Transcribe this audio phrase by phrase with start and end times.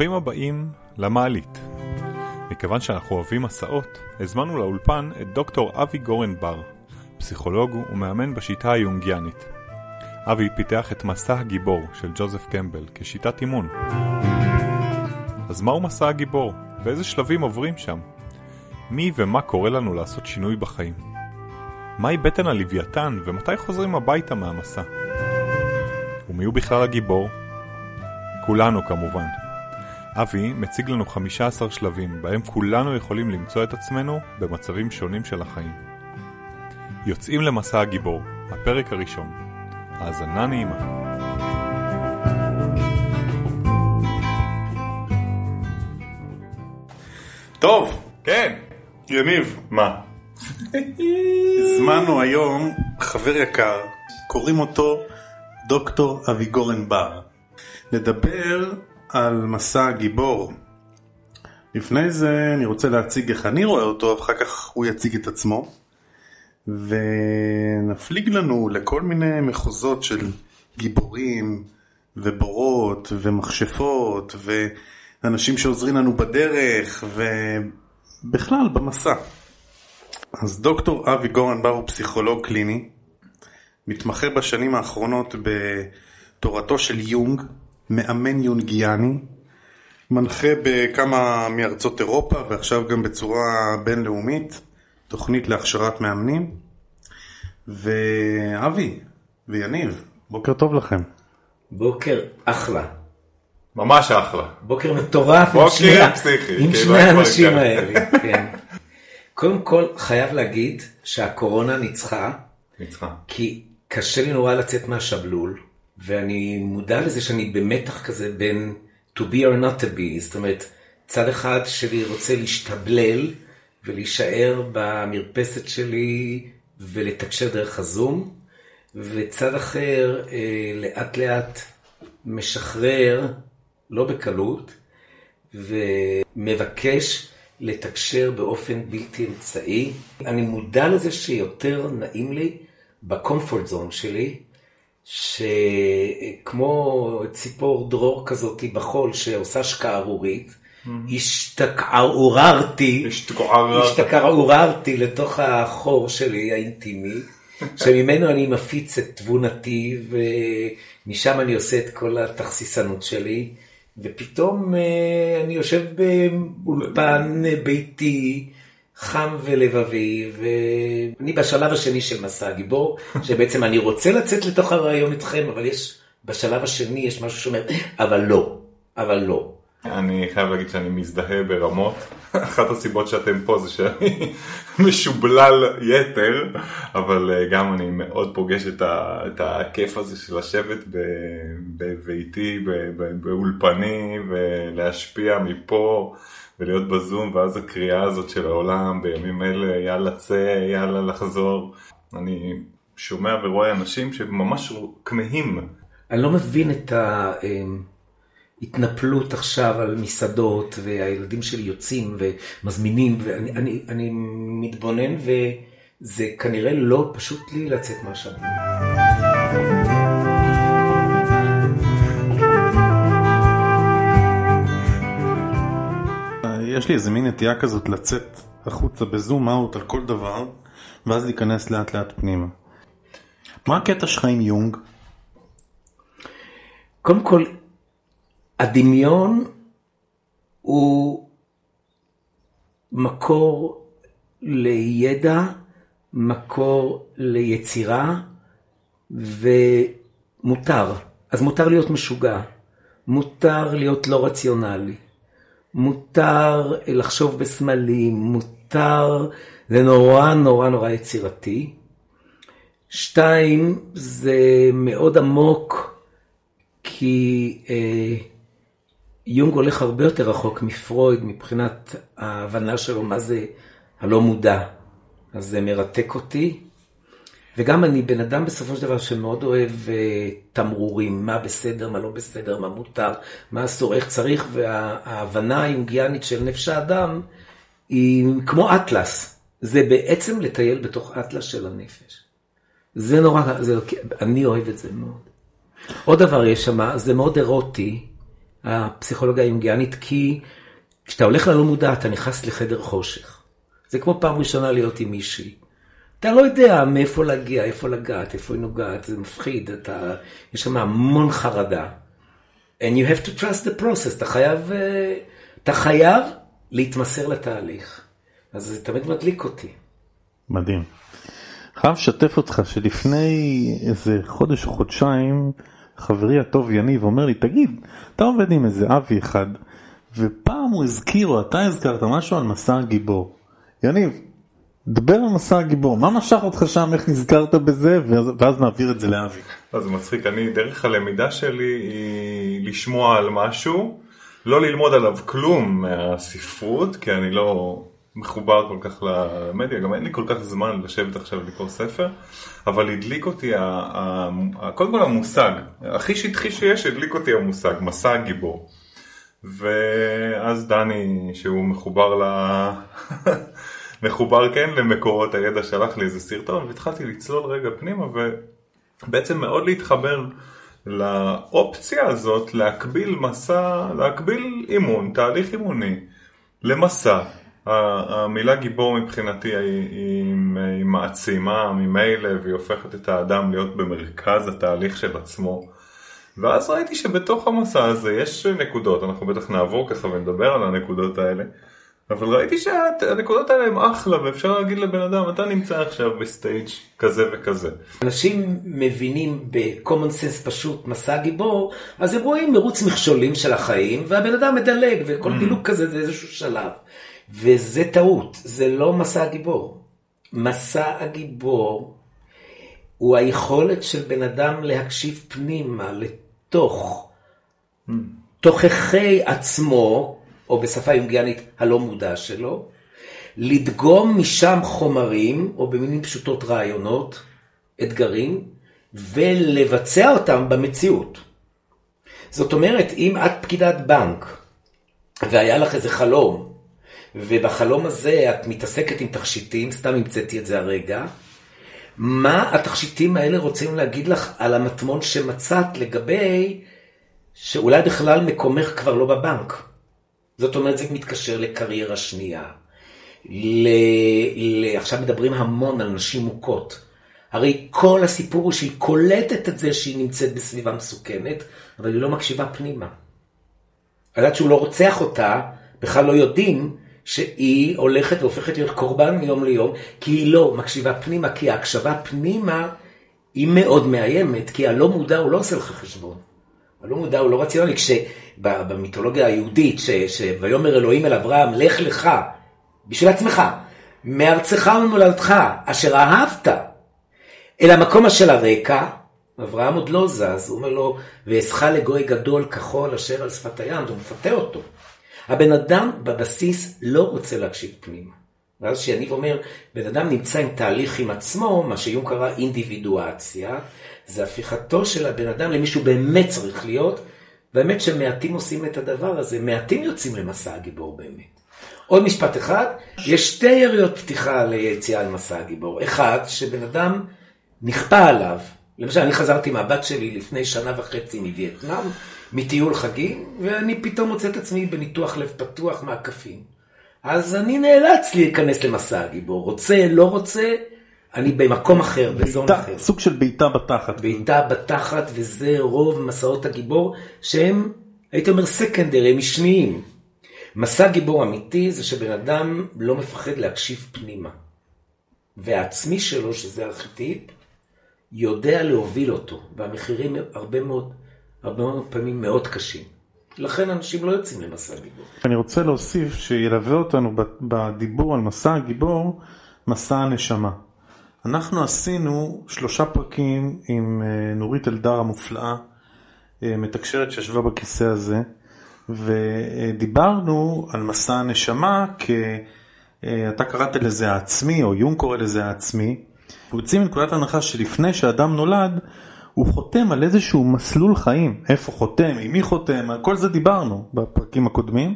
[0.00, 1.58] ברוכים הבאים למעלית.
[2.50, 6.62] מכיוון שאנחנו אוהבים מסעות, הזמנו לאולפן את דוקטור אבי גורן בר,
[7.18, 9.44] פסיכולוג ומאמן בשיטה היונגיאנית.
[10.26, 13.68] אבי פיתח את מסע הגיבור של ג'וזף קמבל כשיטת אימון.
[15.48, 16.52] אז מהו מסע הגיבור?
[16.84, 17.98] ואיזה שלבים עוברים שם?
[18.90, 20.94] מי ומה קורה לנו לעשות שינוי בחיים?
[21.98, 24.82] מהי בטן הלוויתן ומתי חוזרים הביתה מהמסע?
[26.30, 27.28] ומי הוא בכלל הגיבור?
[28.46, 29.49] כולנו כמובן.
[30.16, 35.72] אבי מציג לנו 15 שלבים בהם כולנו יכולים למצוא את עצמנו במצבים שונים של החיים.
[37.06, 39.32] יוצאים למסע הגיבור, הפרק הראשון.
[39.92, 41.00] האזנה נעימה.
[47.58, 48.58] טוב, כן!
[49.08, 50.00] יניב, מה?
[51.58, 52.70] הזמנו היום
[53.00, 53.80] חבר יקר,
[54.28, 55.00] קוראים אותו
[55.68, 57.20] דוקטור אביגורן בר,
[57.92, 58.72] לדבר
[59.12, 60.52] על מסע הגיבור.
[61.74, 65.72] לפני זה אני רוצה להציג איך אני רואה אותו, אחר כך הוא יציג את עצמו,
[66.66, 70.30] ונפליג לנו לכל מיני מחוזות של
[70.78, 71.64] גיבורים
[72.16, 74.36] ובורות ומכשפות
[75.22, 77.04] ואנשים שעוזרים לנו בדרך
[78.24, 79.14] ובכלל במסע.
[80.42, 82.88] אז דוקטור אבי גורן בר הוא פסיכולוג קליני,
[83.86, 87.42] מתמחה בשנים האחרונות בתורתו של יונג,
[87.90, 89.18] מאמן יונגיאני,
[90.10, 94.60] מנחה בכמה מארצות אירופה ועכשיו גם בצורה בינלאומית,
[95.08, 96.50] תוכנית להכשרת מאמנים.
[97.68, 98.98] ואבי
[99.48, 101.00] ויניב, בוקר טוב לכם.
[101.70, 102.86] בוקר אחלה.
[103.76, 104.48] ממש אחלה.
[104.62, 108.06] בוקר מטורף עם שני, פסיכי, עם כאילו, שני האנשים האלה.
[108.22, 108.46] כן.
[109.34, 112.32] קודם כל חייב להגיד שהקורונה ניצחה,
[112.80, 113.08] ניצחה.
[113.28, 115.60] כי קשה לי נורא לצאת מהשבלול,
[116.04, 118.74] ואני מודע לזה שאני במתח כזה בין
[119.18, 120.64] to be or not to be, זאת אומרת,
[121.06, 123.34] צד אחד שלי רוצה להשתבלל
[123.84, 126.44] ולהישאר במרפסת שלי
[126.80, 128.34] ולתקשר דרך הזום,
[128.94, 131.60] וצד אחר אה, לאט לאט
[132.24, 133.32] משחרר,
[133.90, 134.72] לא בקלות,
[135.54, 137.28] ומבקש
[137.60, 139.92] לתקשר באופן בלתי אמצעי.
[140.26, 142.56] אני מודע לזה שיותר נעים לי
[143.02, 144.38] בקומפורט זון שלי,
[145.12, 146.72] שכמו
[147.32, 150.54] ציפור דרור כזאת בחול שעושה שקערורית,
[151.14, 153.84] השתקעררתי, השתקעררת.
[153.84, 157.14] השתקעררתי לתוך החור שלי האינטימי,
[157.84, 159.98] שממנו אני מפיץ את תבונתי
[161.06, 163.48] ומשם אני עושה את כל התכסיסנות שלי,
[163.98, 165.84] ופתאום אה, אני יושב
[166.64, 168.50] באולפן ביתי
[169.00, 175.46] חם ולבבי, ואני בשלב השני של מסע הגיבור, שבעצם אני רוצה לצאת לתוך הרעיון איתכם,
[175.52, 177.62] אבל יש, בשלב השני יש משהו שאומר,
[177.98, 178.58] אבל לא,
[178.96, 179.52] אבל לא.
[179.84, 181.94] אני חייב להגיד שאני מזדהה ברמות.
[182.32, 184.32] אחת הסיבות שאתם פה זה שאני
[184.86, 186.46] משובלל יתר,
[186.94, 190.78] אבל אה, גם אני מאוד פוגש את, ה, את הכיף הזה של לשבת
[191.76, 192.64] בביתי,
[192.96, 196.14] באולפני, ולהשפיע מפה,
[196.60, 201.74] ולהיות בזום, ואז הקריאה הזאת של העולם בימים אלה, יאללה צא, יאללה לחזור.
[202.16, 202.52] אני
[202.96, 204.72] שומע ורואה אנשים שממש
[205.04, 205.68] כמהים.
[206.10, 206.92] אני לא מבין את
[208.62, 214.10] ההתנפלות עכשיו על מסעדות, והילדים שלי יוצאים ומזמינים, ואני אני, אני
[214.60, 219.19] מתבונן, וזה כנראה לא פשוט לי לצאת מהשבוע.
[226.80, 230.48] יש לי איזה מין נטייה כזאת לצאת החוצה בזום אאוט על כל דבר,
[231.06, 232.46] ואז להיכנס לאט לאט פנימה.
[233.68, 234.76] מה הקטע שלך עם יונג?
[237.02, 237.44] קודם כל,
[238.58, 239.44] הדמיון
[240.62, 241.28] הוא
[242.92, 243.86] מקור
[244.42, 245.42] לידע,
[246.12, 248.20] מקור ליצירה,
[249.10, 250.94] ומותר.
[251.30, 252.40] אז מותר להיות משוגע,
[253.06, 254.94] מותר להיות לא רציונלי,
[255.74, 259.30] מותר לחשוב בסמלים, מותר,
[259.68, 261.74] זה נורא נורא נורא יצירתי.
[262.88, 266.00] שתיים, זה מאוד עמוק,
[266.82, 268.16] כי אה,
[269.26, 273.46] יונג הולך הרבה יותר רחוק מפרויד מבחינת ההבנה שלו מה זה
[274.00, 274.66] הלא מודע.
[275.34, 276.60] אז זה מרתק אותי.
[277.58, 282.10] וגם אני בן אדם בסופו של דבר שמאוד אוהב אה, תמרורים, מה בסדר, מה לא
[282.10, 283.12] בסדר, מה מותר,
[283.52, 287.20] מה אסור, איך צריך, וההבנה היונגיאנית של נפש האדם
[287.88, 289.40] היא כמו אטלס.
[289.60, 292.24] זה בעצם לטייל בתוך אטלס של הנפש.
[292.94, 293.76] זה נורא, זה,
[294.20, 295.20] אני אוהב את זה מאוד.
[296.04, 298.06] עוד דבר יש שם, זה מאוד אירוטי,
[298.64, 300.40] הפסיכולוגיה היונגיאנית, כי
[301.04, 303.42] כשאתה הולך ללא מודע, אתה נכנס לחדר חושך.
[303.88, 305.54] זה כמו פעם ראשונה להיות עם מישהי.
[306.20, 310.14] אתה לא יודע מאיפה להגיע, איפה לגעת, איפה היא נוגעת, זה מפחיד, אתה,
[310.54, 311.88] יש שם המון חרדה.
[312.82, 315.16] And you have to trust the process, אתה חייב, אה,
[315.62, 316.24] אתה חייב
[316.70, 318.00] להתמסר לתהליך.
[318.52, 319.68] אז זה תמיד מדליק אותי.
[320.50, 320.82] מדהים.
[321.74, 325.52] חייב לשתף אותך שלפני איזה חודש או חודשיים
[325.96, 327.70] חברי הטוב יניב אומר לי תגיד
[328.16, 329.46] אתה עובד עם איזה אבי אחד
[330.16, 333.36] ופעם הוא הזכיר או אתה הזכרת משהו על מסע הגיבור.
[333.82, 334.20] יניב
[334.88, 335.96] דבר על מסע הגיבור.
[335.96, 336.90] מה משך אותך שם?
[336.92, 338.00] איך נזכרת בזה?
[338.06, 339.40] ואז, ואז נעביר את זה לאבי.
[339.72, 340.26] אז מצחיק.
[340.26, 344.00] אני דרך הלמידה שלי היא לשמוע על משהו
[344.46, 347.82] לא ללמוד עליו כלום מהספרות כי אני לא
[348.16, 352.08] מחובר כל כך למדיה, גם אין לי כל כך זמן לשבת עכשיו לקרוא ספר,
[352.66, 354.30] אבל הדליק אותי, ה, ה,
[354.60, 358.68] ה, קודם כל המושג, הכי שטחי שיש, הדליק אותי המושג, מסע הגיבור.
[359.44, 362.24] ואז דני, שהוא מחובר ל...
[364.02, 368.06] מחובר כן למקורות הידע, שלח לי איזה סרטון, והתחלתי לצלול רגע פנימה,
[369.06, 370.24] ובעצם מאוד להתחבר
[370.86, 376.00] לאופציה הזאת להקביל מסע, להקביל אימון, תהליך אימוני,
[376.62, 377.20] למסע.
[377.66, 380.34] המילה גיבור מבחינתי היא, היא,
[380.76, 385.68] היא מעצימה ממילא והיא הופכת את האדם להיות במרכז התהליך של עצמו.
[386.38, 391.44] ואז ראיתי שבתוך המסע הזה יש נקודות, אנחנו בטח נעבור ככה ונדבר על הנקודות האלה,
[392.10, 396.68] אבל ראיתי שהנקודות האלה הן אחלה ואפשר להגיד לבן אדם אתה נמצא עכשיו ב stage
[396.98, 397.70] כזה וכזה.
[398.02, 404.34] אנשים מבינים ב-common sense פשוט מסע גיבור, אז הם רואים מרוץ מכשולים של החיים והבן
[404.34, 405.38] אדם מדלג וכל mm.
[405.38, 406.70] דילוג כזה זה איזשהו שלב.
[407.30, 409.80] וזה טעות, זה לא מסע הגיבור.
[410.32, 411.94] מסע הגיבור
[412.98, 417.08] הוא היכולת של בן אדם להקשיב פנימה לתוך
[417.88, 417.92] mm.
[418.40, 420.19] תוככי עצמו,
[420.50, 422.68] או בשפה יונגיאנית הלא מודע שלו,
[423.36, 427.22] לדגום משם חומרים, או במילים פשוטות רעיונות,
[427.82, 428.44] אתגרים,
[428.94, 431.18] ולבצע אותם במציאות.
[432.30, 434.36] זאת אומרת, אם את פקידת בנק,
[435.30, 436.52] והיה לך איזה חלום,
[437.14, 441.04] ובחלום הזה את מתעסקת עם תכשיטים, סתם המצאתי את זה הרגע.
[441.96, 446.60] מה התכשיטים האלה רוצים להגיד לך על המטמון שמצאת לגבי
[447.34, 449.69] שאולי בכלל מקומך כבר לא בבנק.
[450.40, 452.42] זאת אומרת, זה מתקשר לקריירה שנייה.
[453.28, 453.68] ל...
[454.36, 454.76] ל...
[454.76, 456.80] עכשיו מדברים המון על נשים מוכות.
[457.32, 461.44] הרי כל הסיפור הוא שהיא קולטת את זה שהיא נמצאת בסביבה מסוכנת,
[461.78, 462.88] אבל היא לא מקשיבה פנימה.
[464.16, 465.40] לדעת שהוא לא רוצח אותה,
[465.80, 471.32] בכלל לא יודעים שהיא הולכת והופכת להיות קורבן מיום ליום, כי היא לא מקשיבה פנימה,
[471.32, 472.68] כי ההקשבה פנימה
[473.34, 476.16] היא מאוד מאיימת, כי הלא מודע הוא לא עושה לך חשבון.
[476.82, 477.74] הלא מודע הוא לא רציונלי,
[478.44, 482.10] כשבמיתולוגיה היהודית, שויאמר אלוהים אל אברהם, לך לך,
[482.86, 483.42] בשביל עצמך,
[484.04, 485.34] מארצך וממולדתך,
[485.64, 486.48] אשר אהבת,
[487.62, 488.86] אל המקום אשר הרקע,
[489.42, 493.84] אברהם עוד לא זז, הוא אומר לו, ואעשך לגוי גדול כחול אשר על שפת הים,
[493.88, 494.60] הוא מפתה אותו.
[495.28, 498.10] הבן אדם בבסיס לא רוצה להקשיב פנימה.
[498.60, 499.40] ואז שיניב אומר,
[499.74, 503.58] בן אדם נמצא עם תהליך עם עצמו, מה שיום קרא אינדיבידואציה,
[504.06, 507.00] זה הפיכתו של הבן אדם למי שהוא באמת צריך להיות,
[507.54, 511.40] והאמת שמעטים עושים את הדבר הזה, מעטים יוצאים למסע הגיבור באמת.
[511.86, 512.66] עוד משפט אחד,
[513.06, 515.82] יש שתי יריות פתיחה ליציאה למסע הגיבור.
[515.82, 517.04] אחד, שבן אדם
[517.62, 518.38] נכפה עליו,
[518.78, 521.84] למשל אני חזרתי מהבת שלי לפני שנה וחצי מווייטנאם,
[522.32, 526.42] מטיול חגים, ואני פתאום מוצא את עצמי בניתוח לב פתוח מהקפים.
[527.02, 530.54] אז אני נאלץ להיכנס למסע הגיבור, רוצה, לא רוצה,
[531.14, 532.78] אני במקום אחר, באזור אחר.
[532.78, 534.00] סוג של בעיטה בתחת.
[534.00, 537.72] בעיטה בתחת, וזה רוב מסעות הגיבור, שהם,
[538.12, 539.82] הייתי אומר, סקנדרי, משניים.
[540.56, 544.30] מסע גיבור אמיתי זה שבן אדם לא מפחד להקשיב פנימה.
[545.36, 547.18] והעצמי שלו, שזה ארכיטיפ,
[548.12, 550.92] יודע להוביל אותו, והמחירים הרבה מאוד
[551.42, 552.84] הרבה מאוד פעמים מאוד קשים.
[553.38, 555.04] לכן אנשים לא יוצאים למסע גיבור.
[555.24, 559.20] אני רוצה להוסיף שילווה אותנו בדיבור על מסע הגיבור,
[559.66, 560.50] מסע הנשמה.
[561.26, 565.56] אנחנו עשינו שלושה פרקים עם אה, נורית אלדר המופלאה,
[566.42, 568.22] אה, מתקשרת שישבה בכיסא הזה,
[568.88, 572.10] ודיברנו על מסע הנשמה כ...
[573.04, 576.00] אה, אתה קראת לזה העצמי, או יום קורא לזה העצמי.
[576.50, 578.78] הוא יוצא מנקודת הנחה שלפני שאדם נולד,
[579.34, 583.88] הוא חותם על איזשהו מסלול חיים, איפה חותם, עם מי חותם, על כל זה דיברנו
[583.94, 584.94] בפרקים הקודמים,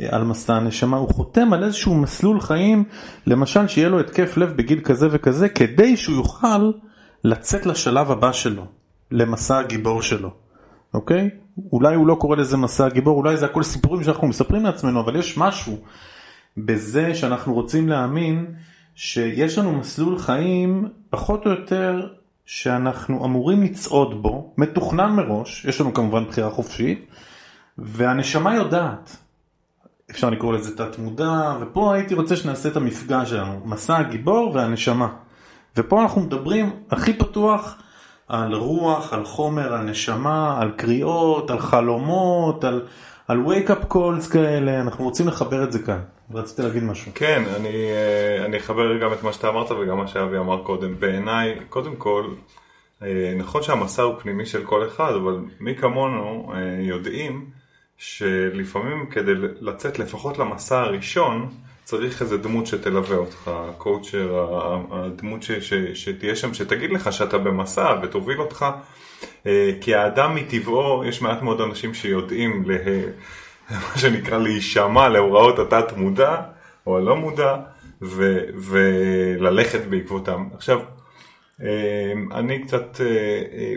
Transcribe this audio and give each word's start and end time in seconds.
על 0.00 0.24
מסע 0.24 0.54
הנשמה, 0.54 0.96
הוא 0.96 1.08
חותם 1.08 1.52
על 1.52 1.64
איזשהו 1.64 1.94
מסלול 1.94 2.40
חיים, 2.40 2.84
למשל 3.26 3.68
שיהיה 3.68 3.88
לו 3.88 4.00
התקף 4.00 4.36
לב 4.36 4.56
בגיל 4.56 4.80
כזה 4.80 5.08
וכזה, 5.10 5.48
כדי 5.48 5.96
שהוא 5.96 6.16
יוכל 6.16 6.72
לצאת 7.24 7.66
לשלב 7.66 8.10
הבא 8.10 8.32
שלו, 8.32 8.66
למסע 9.10 9.58
הגיבור 9.58 10.02
שלו. 10.02 10.30
אוקיי? 10.94 11.30
אולי 11.72 11.94
הוא 11.94 12.06
לא 12.06 12.14
קורא 12.14 12.36
לזה 12.36 12.56
מסע 12.56 12.86
הגיבור, 12.86 13.18
אולי 13.18 13.36
זה 13.36 13.46
הכל 13.46 13.62
סיפורים 13.62 14.04
שאנחנו 14.04 14.26
מספרים 14.26 14.64
לעצמנו, 14.64 15.00
אבל 15.00 15.16
יש 15.16 15.38
משהו 15.38 15.78
בזה 16.56 17.14
שאנחנו 17.14 17.54
רוצים 17.54 17.88
להאמין 17.88 18.46
שיש 18.94 19.58
לנו 19.58 19.72
מסלול 19.72 20.18
חיים 20.18 20.88
פחות 21.10 21.46
או 21.46 21.50
יותר 21.50 22.08
שאנחנו 22.46 23.24
אמורים 23.24 23.62
לצעוד 23.62 24.22
בו, 24.22 24.54
מתוכנן 24.58 25.10
מראש, 25.12 25.64
יש 25.64 25.80
לנו 25.80 25.94
כמובן 25.94 26.24
בחירה 26.24 26.50
חופשית, 26.50 27.06
והנשמה 27.78 28.54
יודעת. 28.54 29.16
אפשר 30.10 30.30
לקרוא 30.30 30.52
לזה 30.52 30.76
תת 30.76 30.98
מודע, 30.98 31.56
ופה 31.60 31.94
הייתי 31.94 32.14
רוצה 32.14 32.36
שנעשה 32.36 32.68
את 32.68 32.76
המפגש 32.76 33.30
שלנו, 33.30 33.60
מסע 33.64 33.96
הגיבור 33.96 34.50
והנשמה. 34.54 35.08
ופה 35.76 36.02
אנחנו 36.02 36.20
מדברים 36.20 36.70
הכי 36.90 37.12
פתוח 37.12 37.82
על 38.28 38.54
רוח, 38.54 39.12
על 39.12 39.24
חומר, 39.24 39.74
על 39.74 39.84
נשמה, 39.84 40.60
על 40.60 40.70
קריאות, 40.76 41.50
על 41.50 41.58
חלומות, 41.58 42.64
על, 42.64 42.86
על 43.28 43.44
wake 43.46 43.70
up 43.70 43.92
calls 43.92 44.32
כאלה, 44.32 44.80
אנחנו 44.80 45.04
רוצים 45.04 45.28
לחבר 45.28 45.64
את 45.64 45.72
זה 45.72 45.78
כאן. 45.78 46.00
רציתי 46.34 46.62
להגיד 46.62 46.84
משהו. 46.84 47.12
כן, 47.14 47.42
אני, 47.56 47.68
אה, 47.68 48.44
אני 48.44 48.56
אחבר 48.56 48.98
גם 48.98 49.12
את 49.12 49.22
מה 49.22 49.32
שאתה 49.32 49.48
אמרת 49.48 49.70
וגם 49.70 49.98
מה 49.98 50.06
שאבי 50.06 50.38
אמר 50.38 50.62
קודם. 50.62 51.00
בעיניי, 51.00 51.60
קודם 51.68 51.96
כל, 51.96 52.24
אה, 53.02 53.34
נכון 53.36 53.62
שהמסע 53.62 54.02
הוא 54.02 54.14
פנימי 54.18 54.46
של 54.46 54.64
כל 54.64 54.86
אחד, 54.86 55.12
אבל 55.12 55.38
מי 55.60 55.74
כמונו 55.74 56.52
אה, 56.54 56.82
יודעים 56.82 57.50
שלפעמים 57.98 59.06
כדי 59.06 59.32
לצאת 59.60 59.98
לפחות 59.98 60.38
למסע 60.38 60.80
הראשון, 60.80 61.50
צריך 61.84 62.22
איזה 62.22 62.38
דמות 62.38 62.66
שתלווה 62.66 63.16
אותך, 63.16 63.50
קואוצ'ר, 63.78 64.48
הדמות 64.90 65.42
ש, 65.42 65.52
ש, 65.52 65.74
שתהיה 65.74 66.36
שם, 66.36 66.54
שתגיד 66.54 66.90
לך 66.90 67.12
שאתה 67.12 67.38
במסע 67.38 68.00
ותוביל 68.02 68.40
אותך, 68.40 68.66
כי 69.80 69.94
האדם 69.94 70.34
מטבעו, 70.34 71.04
יש 71.04 71.22
מעט 71.22 71.42
מאוד 71.42 71.60
אנשים 71.60 71.94
שיודעים 71.94 72.62
לה... 72.66 72.76
מה 73.70 73.98
שנקרא 73.98 74.38
להישמע 74.38 75.08
להוראות 75.08 75.58
התת 75.58 75.96
מודע 75.96 76.36
או 76.86 76.98
הלא 76.98 77.16
מודע 77.16 77.56
ו- 78.02 78.44
וללכת 78.54 79.80
בעקבותם. 79.80 80.48
עכשיו, 80.54 80.80
אה, 81.62 82.12
אני 82.32 82.62
קצת, 82.62 83.00
אה, 83.00 83.06
אה, 83.52 83.74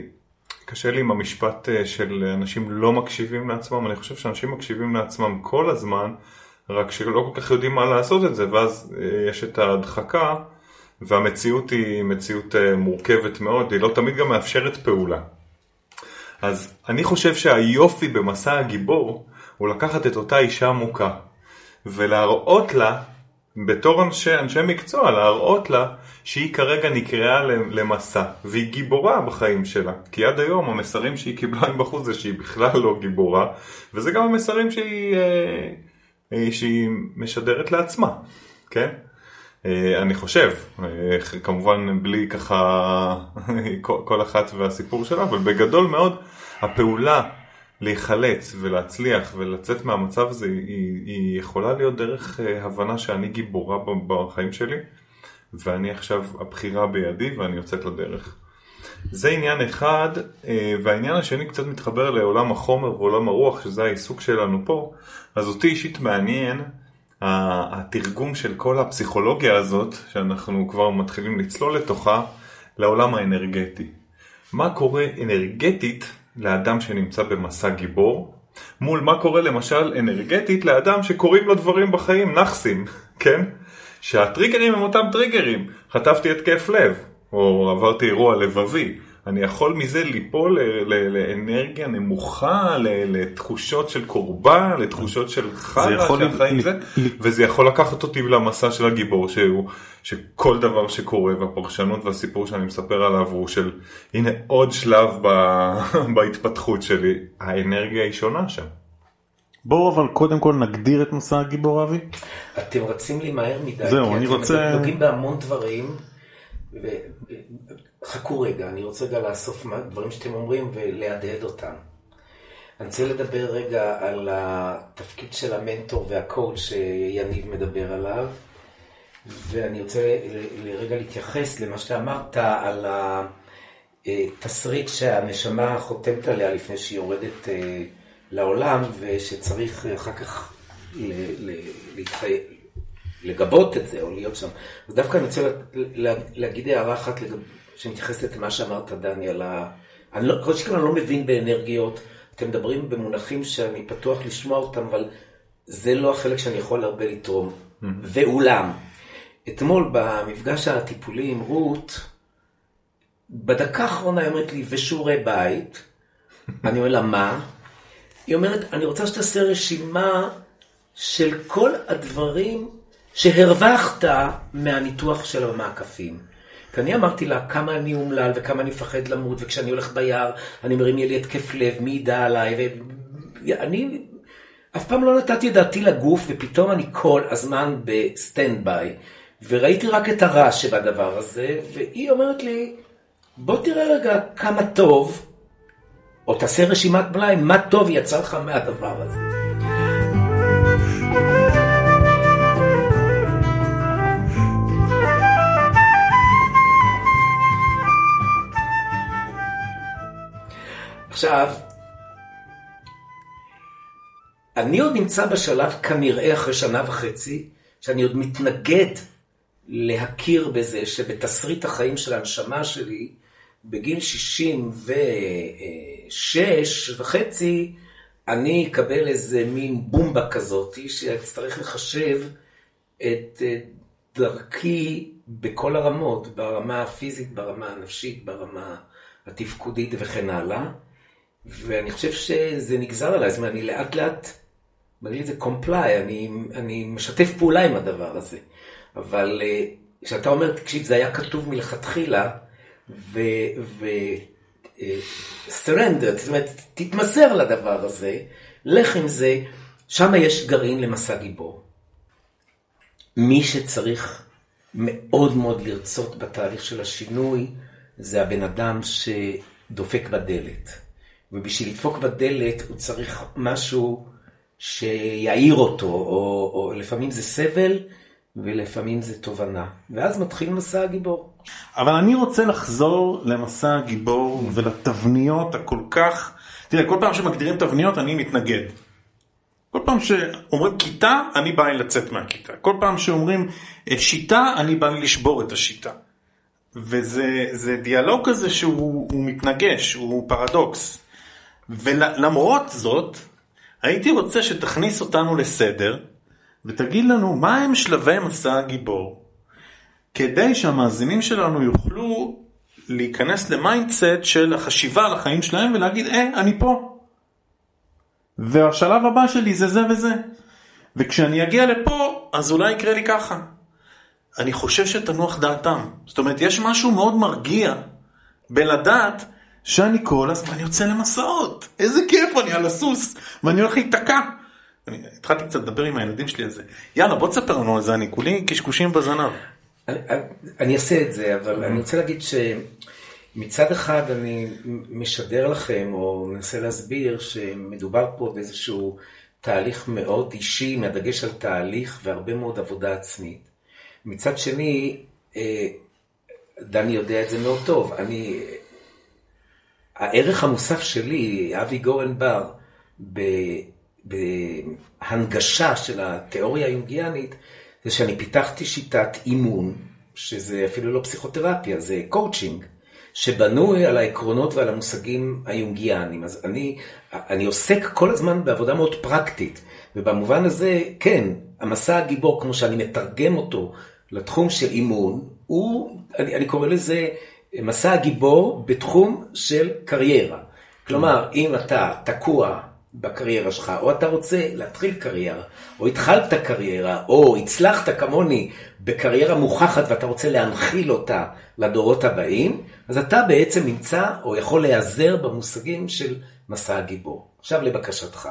קשה 0.72 0.92
לי 0.92 1.00
עם 1.00 1.12
המשפט 1.12 1.70
של 1.86 2.24
אנשים 2.34 2.72
לא 2.72 2.94
מקשיבים 2.94 3.50
לעצמם, 3.50 3.88
אני 3.88 3.96
חושב 3.96 4.16
שאנשים 4.16 4.52
מקשיבים 4.52 4.96
לעצמם 4.96 5.40
כל 5.42 5.70
הזמן, 5.70 6.14
רק 6.70 6.92
שלא 6.92 7.32
כל 7.34 7.42
כך 7.42 7.52
יודעים 7.52 7.76
מה 7.76 7.86
לעשות 7.86 8.26
את 8.26 8.36
זה, 8.36 8.52
ואז 8.52 8.96
יש 9.30 9.44
את 9.44 9.58
ההדחקה, 9.58 10.36
והמציאות 11.02 11.70
היא 11.70 12.04
מציאות 12.04 12.56
מורכבת 12.78 13.42
מאוד, 13.42 13.72
היא 13.72 13.82
לא 13.82 13.92
תמיד 13.96 14.16
גם 14.16 14.30
מאפשרת 14.30 14.78
פעולה. 14.78 15.22
אז 16.42 16.74
אני 16.90 17.04
חושב 17.04 17.36
שהיופי 17.36 18.08
במסע 18.08 18.60
הגיבור 18.60 19.26
הוא 19.58 19.70
לקחת 19.70 20.08
את 20.08 20.16
אותה 20.16 20.38
אישה 20.38 20.72
מוכה 20.72 21.16
ולהראות 21.86 22.74
לה, 22.74 23.02
בתור 23.66 24.04
אנשי, 24.04 24.36
אנשי 24.36 24.60
מקצוע, 24.68 25.12
להראות 25.12 25.70
לה 25.70 25.88
שהיא 26.24 26.54
כרגע 26.54 26.90
נקראה 26.90 27.44
למסע 27.46 28.24
והיא 28.46 28.72
גיבורה 28.72 29.22
בחיים 29.22 29.66
שלה. 29.66 29.94
כי 30.12 30.26
עד 30.26 30.40
היום 30.40 30.70
המסרים 30.70 31.18
שהיא 31.18 31.38
קיבלה 31.38 31.74
מבחוץ 31.74 32.06
זה 32.06 32.14
שהיא 32.14 32.40
בכלל 32.40 32.80
לא 32.80 32.98
גיבורה 33.02 33.48
וזה 33.94 34.12
גם 34.12 34.24
המסרים 34.24 34.72
שהיא, 34.72 35.16
אה, 35.16 35.70
אה, 36.34 36.52
שהיא 36.52 36.90
משדרת 37.16 37.72
לעצמה, 37.72 38.12
כן? 38.72 38.90
אה, 39.66 40.02
אני 40.02 40.14
חושב, 40.14 40.52
כמובן 41.44 42.04
בלי 42.04 42.28
ככה 42.28 43.18
כל 43.82 44.22
אחת 44.22 44.52
והסיפור 44.58 45.06
שלה, 45.06 45.24
אבל 45.24 45.38
בגדול 45.38 45.88
מאוד 45.88 46.16
הפעולה 46.62 47.30
להיחלץ 47.82 48.56
ולהצליח 48.60 49.34
ולצאת 49.38 49.86
מהמצב 49.86 50.28
הזה 50.28 50.46
היא, 50.46 51.06
היא 51.06 51.40
יכולה 51.40 51.74
להיות 51.74 51.96
דרך 51.96 52.40
אה, 52.40 52.66
הבנה 52.66 52.98
שאני 52.98 53.28
גיבורה 53.28 53.78
בחיים 54.08 54.54
שלי 54.54 54.78
ואני 55.54 55.92
עכשיו 55.92 56.26
הבחירה 56.40 56.88
בידי 56.88 57.38
ואני 57.38 57.56
יוצאת 57.56 57.86
לדרך. 57.86 58.36
זה 59.12 59.30
עניין 59.30 59.62
אחד, 59.62 60.10
אה, 60.48 60.76
והעניין 60.84 61.16
השני 61.16 61.46
קצת 61.46 61.66
מתחבר 61.66 62.10
לעולם 62.12 62.52
החומר 62.52 63.02
ועולם 63.02 63.28
הרוח, 63.28 63.64
שזה 63.64 63.84
העיסוק 63.84 64.22
שלנו 64.22 64.62
פה, 64.66 64.94
אז 65.36 65.48
אותי 65.48 65.68
אישית 65.68 66.00
מעניין 66.00 66.62
התרגום 67.22 68.36
של 68.36 68.54
כל 68.56 68.80
הפסיכולוגיה 68.80 69.56
הזאת, 69.56 69.96
שאנחנו 70.12 70.68
כבר 70.68 70.90
מתחילים 70.90 71.40
לצלול 71.40 71.76
לתוכה, 71.78 72.24
לעולם 72.78 73.16
האנרגטי. 73.16 73.88
מה 74.54 74.70
קורה 74.70 75.06
אנרגטית 75.22 76.06
לאדם 76.40 76.82
שנמצא 76.82 77.24
במסע 77.24 77.70
גיבור, 77.70 78.34
מול 78.82 79.00
מה 79.00 79.22
קורה 79.22 79.42
למשל 79.42 79.94
אנרגטית 80.00 80.66
לאדם 80.66 81.04
שקורים 81.04 81.48
לו 81.48 81.56
דברים 81.56 81.92
בחיים, 81.92 82.36
נאחסים, 82.36 82.86
כן? 83.20 83.46
שהטריגרים 84.02 84.74
הם 84.74 84.82
אותם 84.82 85.06
טריגרים, 85.12 85.68
חטפתי 85.92 86.32
התקף 86.32 86.70
לב, 86.70 86.98
או 87.34 87.70
עברתי 87.70 88.06
אירוע 88.06 88.36
לבבי, 88.36 88.98
אני 89.28 89.42
יכול 89.42 89.74
מזה 89.74 90.04
ליפול 90.04 90.60
לאנרגיה 90.86 91.88
נמוכה, 91.88 92.78
לתחושות 92.82 93.90
של 93.90 94.06
קורבן, 94.06 94.72
לתחושות 94.80 95.30
של 95.30 95.56
חרא 95.56 96.18
שהחיים 96.18 96.62
זה, 96.62 96.74
וזה 97.20 97.44
יכול 97.44 97.68
לקחת 97.68 98.04
אותי 98.04 98.22
למסע 98.22 98.72
של 98.72 98.86
הגיבור, 98.86 99.30
שהוא, 99.30 99.70
שכל 100.04 100.60
דבר 100.60 100.88
שקורה 100.88 101.34
והפרשנות 101.40 102.06
והסיפור 102.06 102.48
שאני 102.48 102.66
מספר 102.66 103.04
עליו 103.04 103.28
הוא 103.28 103.48
של 103.48 103.72
הנה 104.14 104.30
עוד 104.48 104.72
שלב 104.72 105.10
בהתפתחות 106.16 106.82
שלי, 106.82 107.14
האנרגיה 107.40 108.04
היא 108.04 108.12
שונה 108.12 108.50
שם. 108.50 108.66
בואו 109.66 109.96
אבל 109.96 110.08
קודם 110.14 110.40
כל 110.40 110.54
נגדיר 110.56 111.02
את 111.02 111.14
מסע 111.14 111.40
הגיבור 111.40 111.84
אבי. 111.84 112.00
אתם 112.58 112.84
רצים 112.84 113.22
לי 113.22 113.32
מהר 113.32 113.60
מדי, 113.66 113.90
זהו, 113.90 114.16
אני 114.16 114.28
רוצה... 114.28 114.70
אתם 114.70 114.78
נוגעים 114.78 115.00
בהמון 115.00 115.40
דברים. 115.40 115.96
חכו 118.06 118.42
רגע, 118.42 118.70
אני 118.70 118.84
רוצה 118.84 119.06
רגע 119.06 119.20
לאסוף 119.20 119.66
דברים 119.90 120.12
שאתם 120.12 120.34
אומרים 120.34 120.72
ולהדהד 120.74 121.44
אותם. 121.44 121.74
אני 122.80 122.88
רוצה 122.88 123.06
לדבר 123.06 123.46
רגע 123.52 123.98
על 124.00 124.30
התפקיד 124.32 125.34
של 125.34 125.54
המנטור 125.54 126.06
והקואוצ' 126.10 126.60
שיניב 126.60 127.48
מדבר 127.48 127.94
עליו, 127.94 128.28
ואני 129.26 129.82
רוצה 129.82 130.20
לרגע 130.64 130.96
להתייחס 130.96 131.60
למה 131.60 131.78
שאמרת 131.78 132.38
על 132.38 132.86
התסריט 134.06 134.88
שהנשמה 134.88 135.80
חותמת 135.80 136.28
עליה 136.28 136.54
לפני 136.54 136.78
שהיא 136.78 136.98
יורדת 136.98 137.50
אה, 137.50 137.84
לעולם, 138.32 138.84
ושצריך 139.00 139.86
אחר 139.86 140.14
כך 140.14 140.54
להתחייב. 141.96 142.42
לגבות 143.24 143.78
את 143.78 143.88
זה 143.88 144.02
או 144.02 144.12
להיות 144.12 144.36
שם. 144.36 144.48
אז 144.88 144.96
דווקא 144.96 145.18
אני 145.18 145.26
רוצה 145.26 145.52
להגיד 146.34 146.68
הערה 146.68 146.94
אחת 146.94 147.22
לגב... 147.22 147.38
שמתייחסת 147.80 148.36
למה 148.36 148.52
שאמרת, 148.52 148.92
דני, 148.92 149.30
על 149.30 149.42
ה... 149.42 149.72
אני 150.14 150.28
לא, 150.28 150.36
כל 150.44 150.54
שכן 150.54 150.74
אני 150.76 150.84
לא 150.84 150.94
מבין 150.94 151.26
באנרגיות, 151.26 152.00
אתם 152.36 152.48
מדברים 152.48 152.90
במונחים 152.90 153.44
שאני 153.44 153.86
פתוח 153.88 154.26
לשמוע 154.26 154.58
אותם, 154.58 154.88
אבל 154.88 155.10
זה 155.66 155.96
לא 155.96 156.12
החלק 156.12 156.38
שאני 156.38 156.58
יכול 156.58 156.84
הרבה 156.84 157.06
לתרום. 157.06 157.50
Mm-hmm. 157.50 157.86
ואולם, 158.04 158.72
אתמול 159.50 159.90
במפגש 159.92 160.68
הטיפולי 160.68 161.32
עם 161.32 161.40
רות, 161.40 162.02
בדקה 163.30 163.84
האחרונה 163.84 164.22
היא 164.22 164.30
אומרת 164.30 164.54
לי, 164.54 164.64
ושיעורי 164.70 165.18
בית, 165.18 165.84
אני 166.64 166.80
אומר 166.80 166.90
לה, 166.90 167.02
מה? 167.02 167.46
היא 168.28 168.36
אומרת, 168.36 168.74
אני 168.74 168.86
רוצה 168.86 169.08
שתעשה 169.08 169.42
רשימה 169.42 170.30
של 170.96 171.44
כל 171.48 171.72
הדברים 171.88 172.70
שהרווחת 173.14 174.04
מהניתוח 174.54 175.26
של 175.26 175.50
המעקפים. 175.50 176.29
כי 176.74 176.82
אני 176.82 176.96
אמרתי 176.96 177.26
לה 177.26 177.48
כמה 177.48 177.76
אני 177.76 177.96
אומלל 177.96 178.32
וכמה 178.36 178.62
אני 178.62 178.70
מפחד 178.70 179.08
למות, 179.08 179.38
וכשאני 179.42 179.70
הולך 179.70 179.94
ביער 179.94 180.32
אני 180.64 180.76
אומר 180.76 180.91
אם 180.91 180.98
יהיה 180.98 181.10
לי 181.10 181.18
התקף 181.18 181.54
לב, 181.54 181.74
מי 181.80 181.92
ידע 181.92 182.26
עליי, 182.26 182.70
ואני 183.46 184.02
אף 184.76 184.88
פעם 184.88 185.04
לא 185.04 185.18
נתתי 185.18 185.50
את 185.50 185.54
דעתי 185.54 185.82
לגוף, 185.82 186.26
ופתאום 186.28 186.72
אני 186.72 186.86
כל 186.92 187.22
הזמן 187.30 187.76
ב 187.86 187.99
stand 187.99 188.66
by, 188.66 188.96
וראיתי 189.50 189.88
רק 189.88 190.10
את 190.10 190.22
הרע 190.22 190.52
שבדבר 190.52 191.18
הזה, 191.18 191.60
והיא 191.74 192.12
אומרת 192.12 192.44
לי, 192.44 192.76
בוא 193.38 193.64
תראה 193.64 193.84
רגע 193.96 194.20
כמה 194.36 194.66
טוב, 194.66 195.26
או 196.28 196.36
תעשה 196.36 196.66
רשימת 196.66 197.06
מלאי, 197.16 197.36
מה 197.36 197.62
טוב 197.62 197.90
יצא 197.90 198.20
לך 198.20 198.38
מהדבר 198.46 199.02
הזה. 199.02 199.49
עכשיו, 211.20 211.54
אני 214.58 214.80
עוד 214.80 214.94
נמצא 214.94 215.26
בשלב 215.26 215.74
כנראה 215.84 216.34
אחרי 216.34 216.54
שנה 216.54 216.84
וחצי, 216.88 217.50
שאני 217.82 218.04
עוד 218.04 218.18
מתנגד 218.18 218.96
להכיר 219.68 220.48
בזה 220.48 220.86
שבתסריט 220.86 221.66
החיים 221.66 221.98
של 221.98 222.14
הנשמה 222.14 222.64
שלי, 222.64 223.12
בגיל 223.66 224.00
66 224.00 227.00
וחצי, 227.00 227.76
אני 228.28 228.68
אקבל 228.68 229.08
איזה 229.08 229.46
מין 229.46 229.92
בומבה 229.92 230.30
כזאת, 230.30 230.78
שאצטרך 230.88 231.60
לחשב 231.60 232.22
את 232.98 233.42
אה, 233.42 233.60
דרכי 234.16 235.12
בכל 235.28 235.76
הרמות, 235.76 236.36
ברמה 236.36 236.82
הפיזית, 236.82 237.34
ברמה 237.34 237.68
הנפשית, 237.68 238.26
ברמה 238.26 238.76
התפקודית 239.28 239.94
וכן 240.00 240.30
הלאה. 240.30 240.70
ואני 241.46 241.92
חושב 241.92 242.12
שזה 242.12 242.78
נגזר 242.78 243.14
עליי, 243.14 243.30
זאת 243.30 243.38
אומרת, 243.38 243.52
אני 243.52 243.62
לאט 243.62 243.96
לאט, 243.96 244.28
באנגלית 245.02 245.26
זה 245.26 245.36
comply, 245.40 245.88
אני, 246.04 246.30
אני 246.54 246.84
משתף 246.84 247.34
פעולה 247.38 247.66
עם 247.66 247.76
הדבר 247.76 248.18
הזה. 248.18 248.38
אבל 248.96 249.42
אה, 249.44 249.66
כשאתה 250.06 250.30
אומר, 250.30 250.56
תקשיב, 250.56 250.84
זה 250.84 250.96
היה 250.96 251.12
כתוב 251.12 251.50
מלכתחילה, 251.50 252.32
ו... 252.90 253.20
ו 253.80 253.86
surrender, 255.48 256.18
זאת 256.18 256.28
אומרת, 256.28 256.50
תתמסר 256.74 257.34
לדבר 257.34 257.86
הזה, 257.86 258.20
לך 258.66 258.96
עם 258.96 259.08
זה, 259.08 259.42
שם 259.88 260.14
יש 260.16 260.48
גרעין 260.48 260.82
למסע 260.82 261.18
גיבור. 261.18 261.64
מי 263.18 263.44
שצריך 263.44 264.26
מאוד 264.74 265.38
מאוד 265.38 265.68
לרצות 265.68 266.18
בתהליך 266.18 266.66
של 266.66 266.82
השינוי, 266.82 267.48
זה 267.98 268.22
הבן 268.22 268.44
אדם 268.44 268.80
שדופק 268.84 270.10
בדלת. 270.10 270.89
ובשביל 271.32 271.70
לדפוק 271.70 271.98
בדלת 271.98 272.62
הוא 272.70 272.78
צריך 272.78 273.24
משהו 273.36 274.06
שיעיר 274.60 275.56
אותו, 275.56 275.86
או, 275.86 276.52
או 276.54 276.74
לפעמים 276.76 277.12
זה 277.12 277.22
סבל, 277.22 277.80
ולפעמים 278.36 279.02
זה 279.02 279.22
תובנה. 279.22 279.66
ואז 279.90 280.20
מתחיל 280.20 280.50
מסע 280.50 280.82
הגיבור. 280.82 281.34
אבל 281.78 281.94
אני 281.94 282.16
רוצה 282.16 282.46
לחזור 282.46 283.22
למסע 283.26 283.76
הגיבור 283.76 284.44
ולתבניות 284.54 285.56
הכל 285.56 285.80
כך... 285.90 286.34
תראה, 286.68 286.86
כל 286.86 286.98
פעם 287.02 287.14
שמגדירים 287.14 287.58
תבניות 287.58 287.98
אני 287.98 288.16
מתנגד. 288.16 288.64
כל 289.72 289.80
פעם 289.86 290.00
שאומרים 290.00 290.78
כיתה, 290.78 291.22
אני 291.36 291.52
בא 291.52 291.68
לי 291.68 291.78
לצאת 291.78 292.12
מהכיתה. 292.12 292.54
כל 292.62 292.74
פעם 292.80 292.98
שאומרים 292.98 293.50
אה, 293.92 293.98
שיטה, 293.98 294.54
אני 294.58 294.76
בא 294.76 294.90
לי 294.90 295.02
לשבור 295.02 295.42
את 295.42 295.52
השיטה. 295.52 295.92
וזה 296.76 297.78
דיאלוג 297.84 298.30
כזה 298.30 298.50
שהוא 298.50 299.08
מתנגש, 299.14 299.94
הוא 299.94 300.30
פרדוקס. 300.30 301.00
ולמרות 301.70 302.70
זאת, 302.70 303.18
הייתי 303.82 304.12
רוצה 304.12 304.44
שתכניס 304.44 305.02
אותנו 305.02 305.36
לסדר, 305.36 306.00
ותגיד 306.66 307.06
לנו 307.06 307.36
מה 307.36 307.58
הם 307.58 307.76
שלבי 307.76 308.20
מסע 308.20 308.58
הגיבור, 308.58 309.26
כדי 310.14 310.56
שהמאזינים 310.56 311.22
שלנו 311.22 311.62
יוכלו 311.62 312.40
להיכנס 312.90 313.50
ל 313.50 313.59
mindset 313.59 314.24
של 314.24 314.54
החשיבה 314.54 315.06
על 315.06 315.14
החיים 315.14 315.42
שלהם 315.42 315.74
ולהגיד, 315.74 316.08
אה, 316.08 316.30
אני 316.34 316.60
פה. 316.60 317.00
והשלב 318.38 319.06
הבא 319.06 319.28
שלי 319.28 319.54
זה 319.54 319.68
זה 319.68 319.82
וזה. 319.90 320.14
וכשאני 320.96 321.44
אגיע 321.44 321.66
לפה, 321.66 322.30
אז 322.34 322.52
אולי 322.52 322.72
יקרה 322.72 322.94
לי 322.94 323.04
ככה. 323.04 323.40
אני 324.40 324.54
חושב 324.54 324.86
שתנוח 324.86 325.40
דעתם. 325.40 325.80
זאת 326.06 326.18
אומרת, 326.18 326.42
יש 326.42 326.60
משהו 326.60 326.92
מאוד 326.92 327.16
מרגיע 327.16 327.76
בלדעת 328.50 329.26
שאני 329.64 329.98
כל 330.04 330.30
הזמן 330.32 330.60
יוצא 330.60 330.86
למסעות. 330.86 331.68
איזה 331.80 332.00
כיף, 332.08 332.38
אני 332.38 332.52
על 332.52 332.66
הסוס, 332.66 333.16
ואני 333.44 333.62
הולך 333.62 333.74
להיתקע. 333.74 334.20
אני 334.88 334.98
התחלתי 335.18 335.44
קצת 335.44 335.60
לדבר 335.60 335.84
עם 335.84 335.98
הילדים 335.98 336.28
שלי 336.28 336.44
על 336.44 336.50
זה. 336.50 336.64
יאללה, 336.96 337.16
בוא 337.16 337.28
תספר 337.28 337.58
לנו 337.58 337.76
על 337.76 337.82
זה, 337.82 337.94
אני 337.94 338.12
כולי 338.12 338.46
קשקושים 338.46 338.92
בזנב. 338.92 339.32
אני, 340.60 340.76
אעשה 340.76 341.02
את 341.02 341.14
זה, 341.14 341.36
אבל 341.36 341.64
אני 341.64 341.80
רוצה 341.80 341.98
להגיד 341.98 342.22
שמצד 342.22 343.72
אחד 343.72 344.12
אני 344.12 344.48
משדר 344.90 345.48
לכם, 345.48 345.90
או 345.94 346.26
מנסה 346.26 346.60
להסביר, 346.60 347.20
שמדובר 347.20 348.10
פה 348.18 348.32
באיזשהו 348.36 348.98
תהליך 349.42 349.88
מאוד 349.88 350.34
אישי, 350.34 350.76
מהדגש 350.76 351.24
על 351.24 351.30
תהליך 351.30 352.00
והרבה 352.04 352.34
מאוד 352.34 352.60
עבודה 352.60 352.94
עצמית. 352.94 353.50
מצד 354.06 354.38
שני, 354.38 354.98
אה, 355.38 355.68
דני 356.62 356.92
יודע 356.92 357.24
את 357.24 357.30
זה 357.30 357.40
מאוד 357.40 357.60
טוב. 357.66 357.94
אני, 357.94 358.44
הערך 360.00 360.44
המוסף 360.44 360.82
שלי, 360.82 361.52
אבי 361.62 361.78
גורן 361.78 362.16
בר, 362.18 362.44
בהנגשה 364.06 365.76
של 365.76 366.00
התיאוריה 366.02 366.68
היונגיאנית, 366.68 367.36
זה 367.84 367.92
שאני 367.92 368.18
פיתחתי 368.18 368.66
שיטת 368.66 369.18
אימון, 369.26 369.76
שזה 370.16 370.66
אפילו 370.66 370.94
לא 370.94 371.00
פסיכותרפיה, 371.04 371.80
זה 371.80 372.04
קואוצ'ינג, 372.10 372.66
שבנוי 373.14 373.86
על 373.86 373.98
העקרונות 373.98 374.54
ועל 374.54 374.70
המושגים 374.70 375.44
היונגיאניים. 375.46 376.24
אז 376.24 376.42
אני, 376.46 376.78
אני 377.14 377.46
עוסק 377.46 377.92
כל 377.94 378.10
הזמן 378.10 378.44
בעבודה 378.44 378.74
מאוד 378.74 378.96
פרקטית, 378.96 379.62
ובמובן 379.96 380.46
הזה, 380.46 380.82
כן, 381.00 381.30
המסע 381.60 381.98
הגיבור, 381.98 382.42
כמו 382.42 382.54
שאני 382.54 382.76
מתרגם 382.76 383.38
אותו 383.38 383.74
לתחום 384.12 384.50
של 384.50 384.70
אימון, 384.70 385.30
הוא, 385.48 386.00
אני, 386.20 386.36
אני 386.36 386.46
קורא 386.46 386.68
לזה 386.68 387.08
מסע 387.54 387.92
הגיבור 387.92 388.64
בתחום 388.66 389.26
של 389.34 389.72
קריירה. 389.86 390.40
כלומר, 390.88 391.30
אם 391.34 391.56
אתה 391.56 391.94
תקוע 392.04 392.60
בקריירה 392.94 393.52
שלך, 393.52 393.72
או 393.82 393.92
אתה 393.92 394.08
רוצה 394.08 394.50
להתחיל 394.54 394.94
קריירה, 394.94 395.44
או 395.80 395.88
התחלת 395.88 396.34
קריירה, 396.34 397.04
או 397.10 397.38
הצלחת 397.38 398.00
כמוני 398.00 398.52
בקריירה 398.80 399.36
מוכחת 399.36 399.84
ואתה 399.90 400.06
רוצה 400.06 400.30
להנחיל 400.30 400.92
אותה 400.92 401.26
לדורות 401.58 402.04
הבאים, 402.04 402.64
אז 402.88 402.98
אתה 402.98 403.24
בעצם 403.28 403.66
נמצא 403.66 404.06
או 404.24 404.36
יכול 404.36 404.62
להיעזר 404.62 405.18
במושגים 405.18 405.90
של 405.90 406.16
מסע 406.50 406.78
הגיבור. 406.78 407.28
עכשיו 407.40 407.62
לבקשתך. 407.62 408.30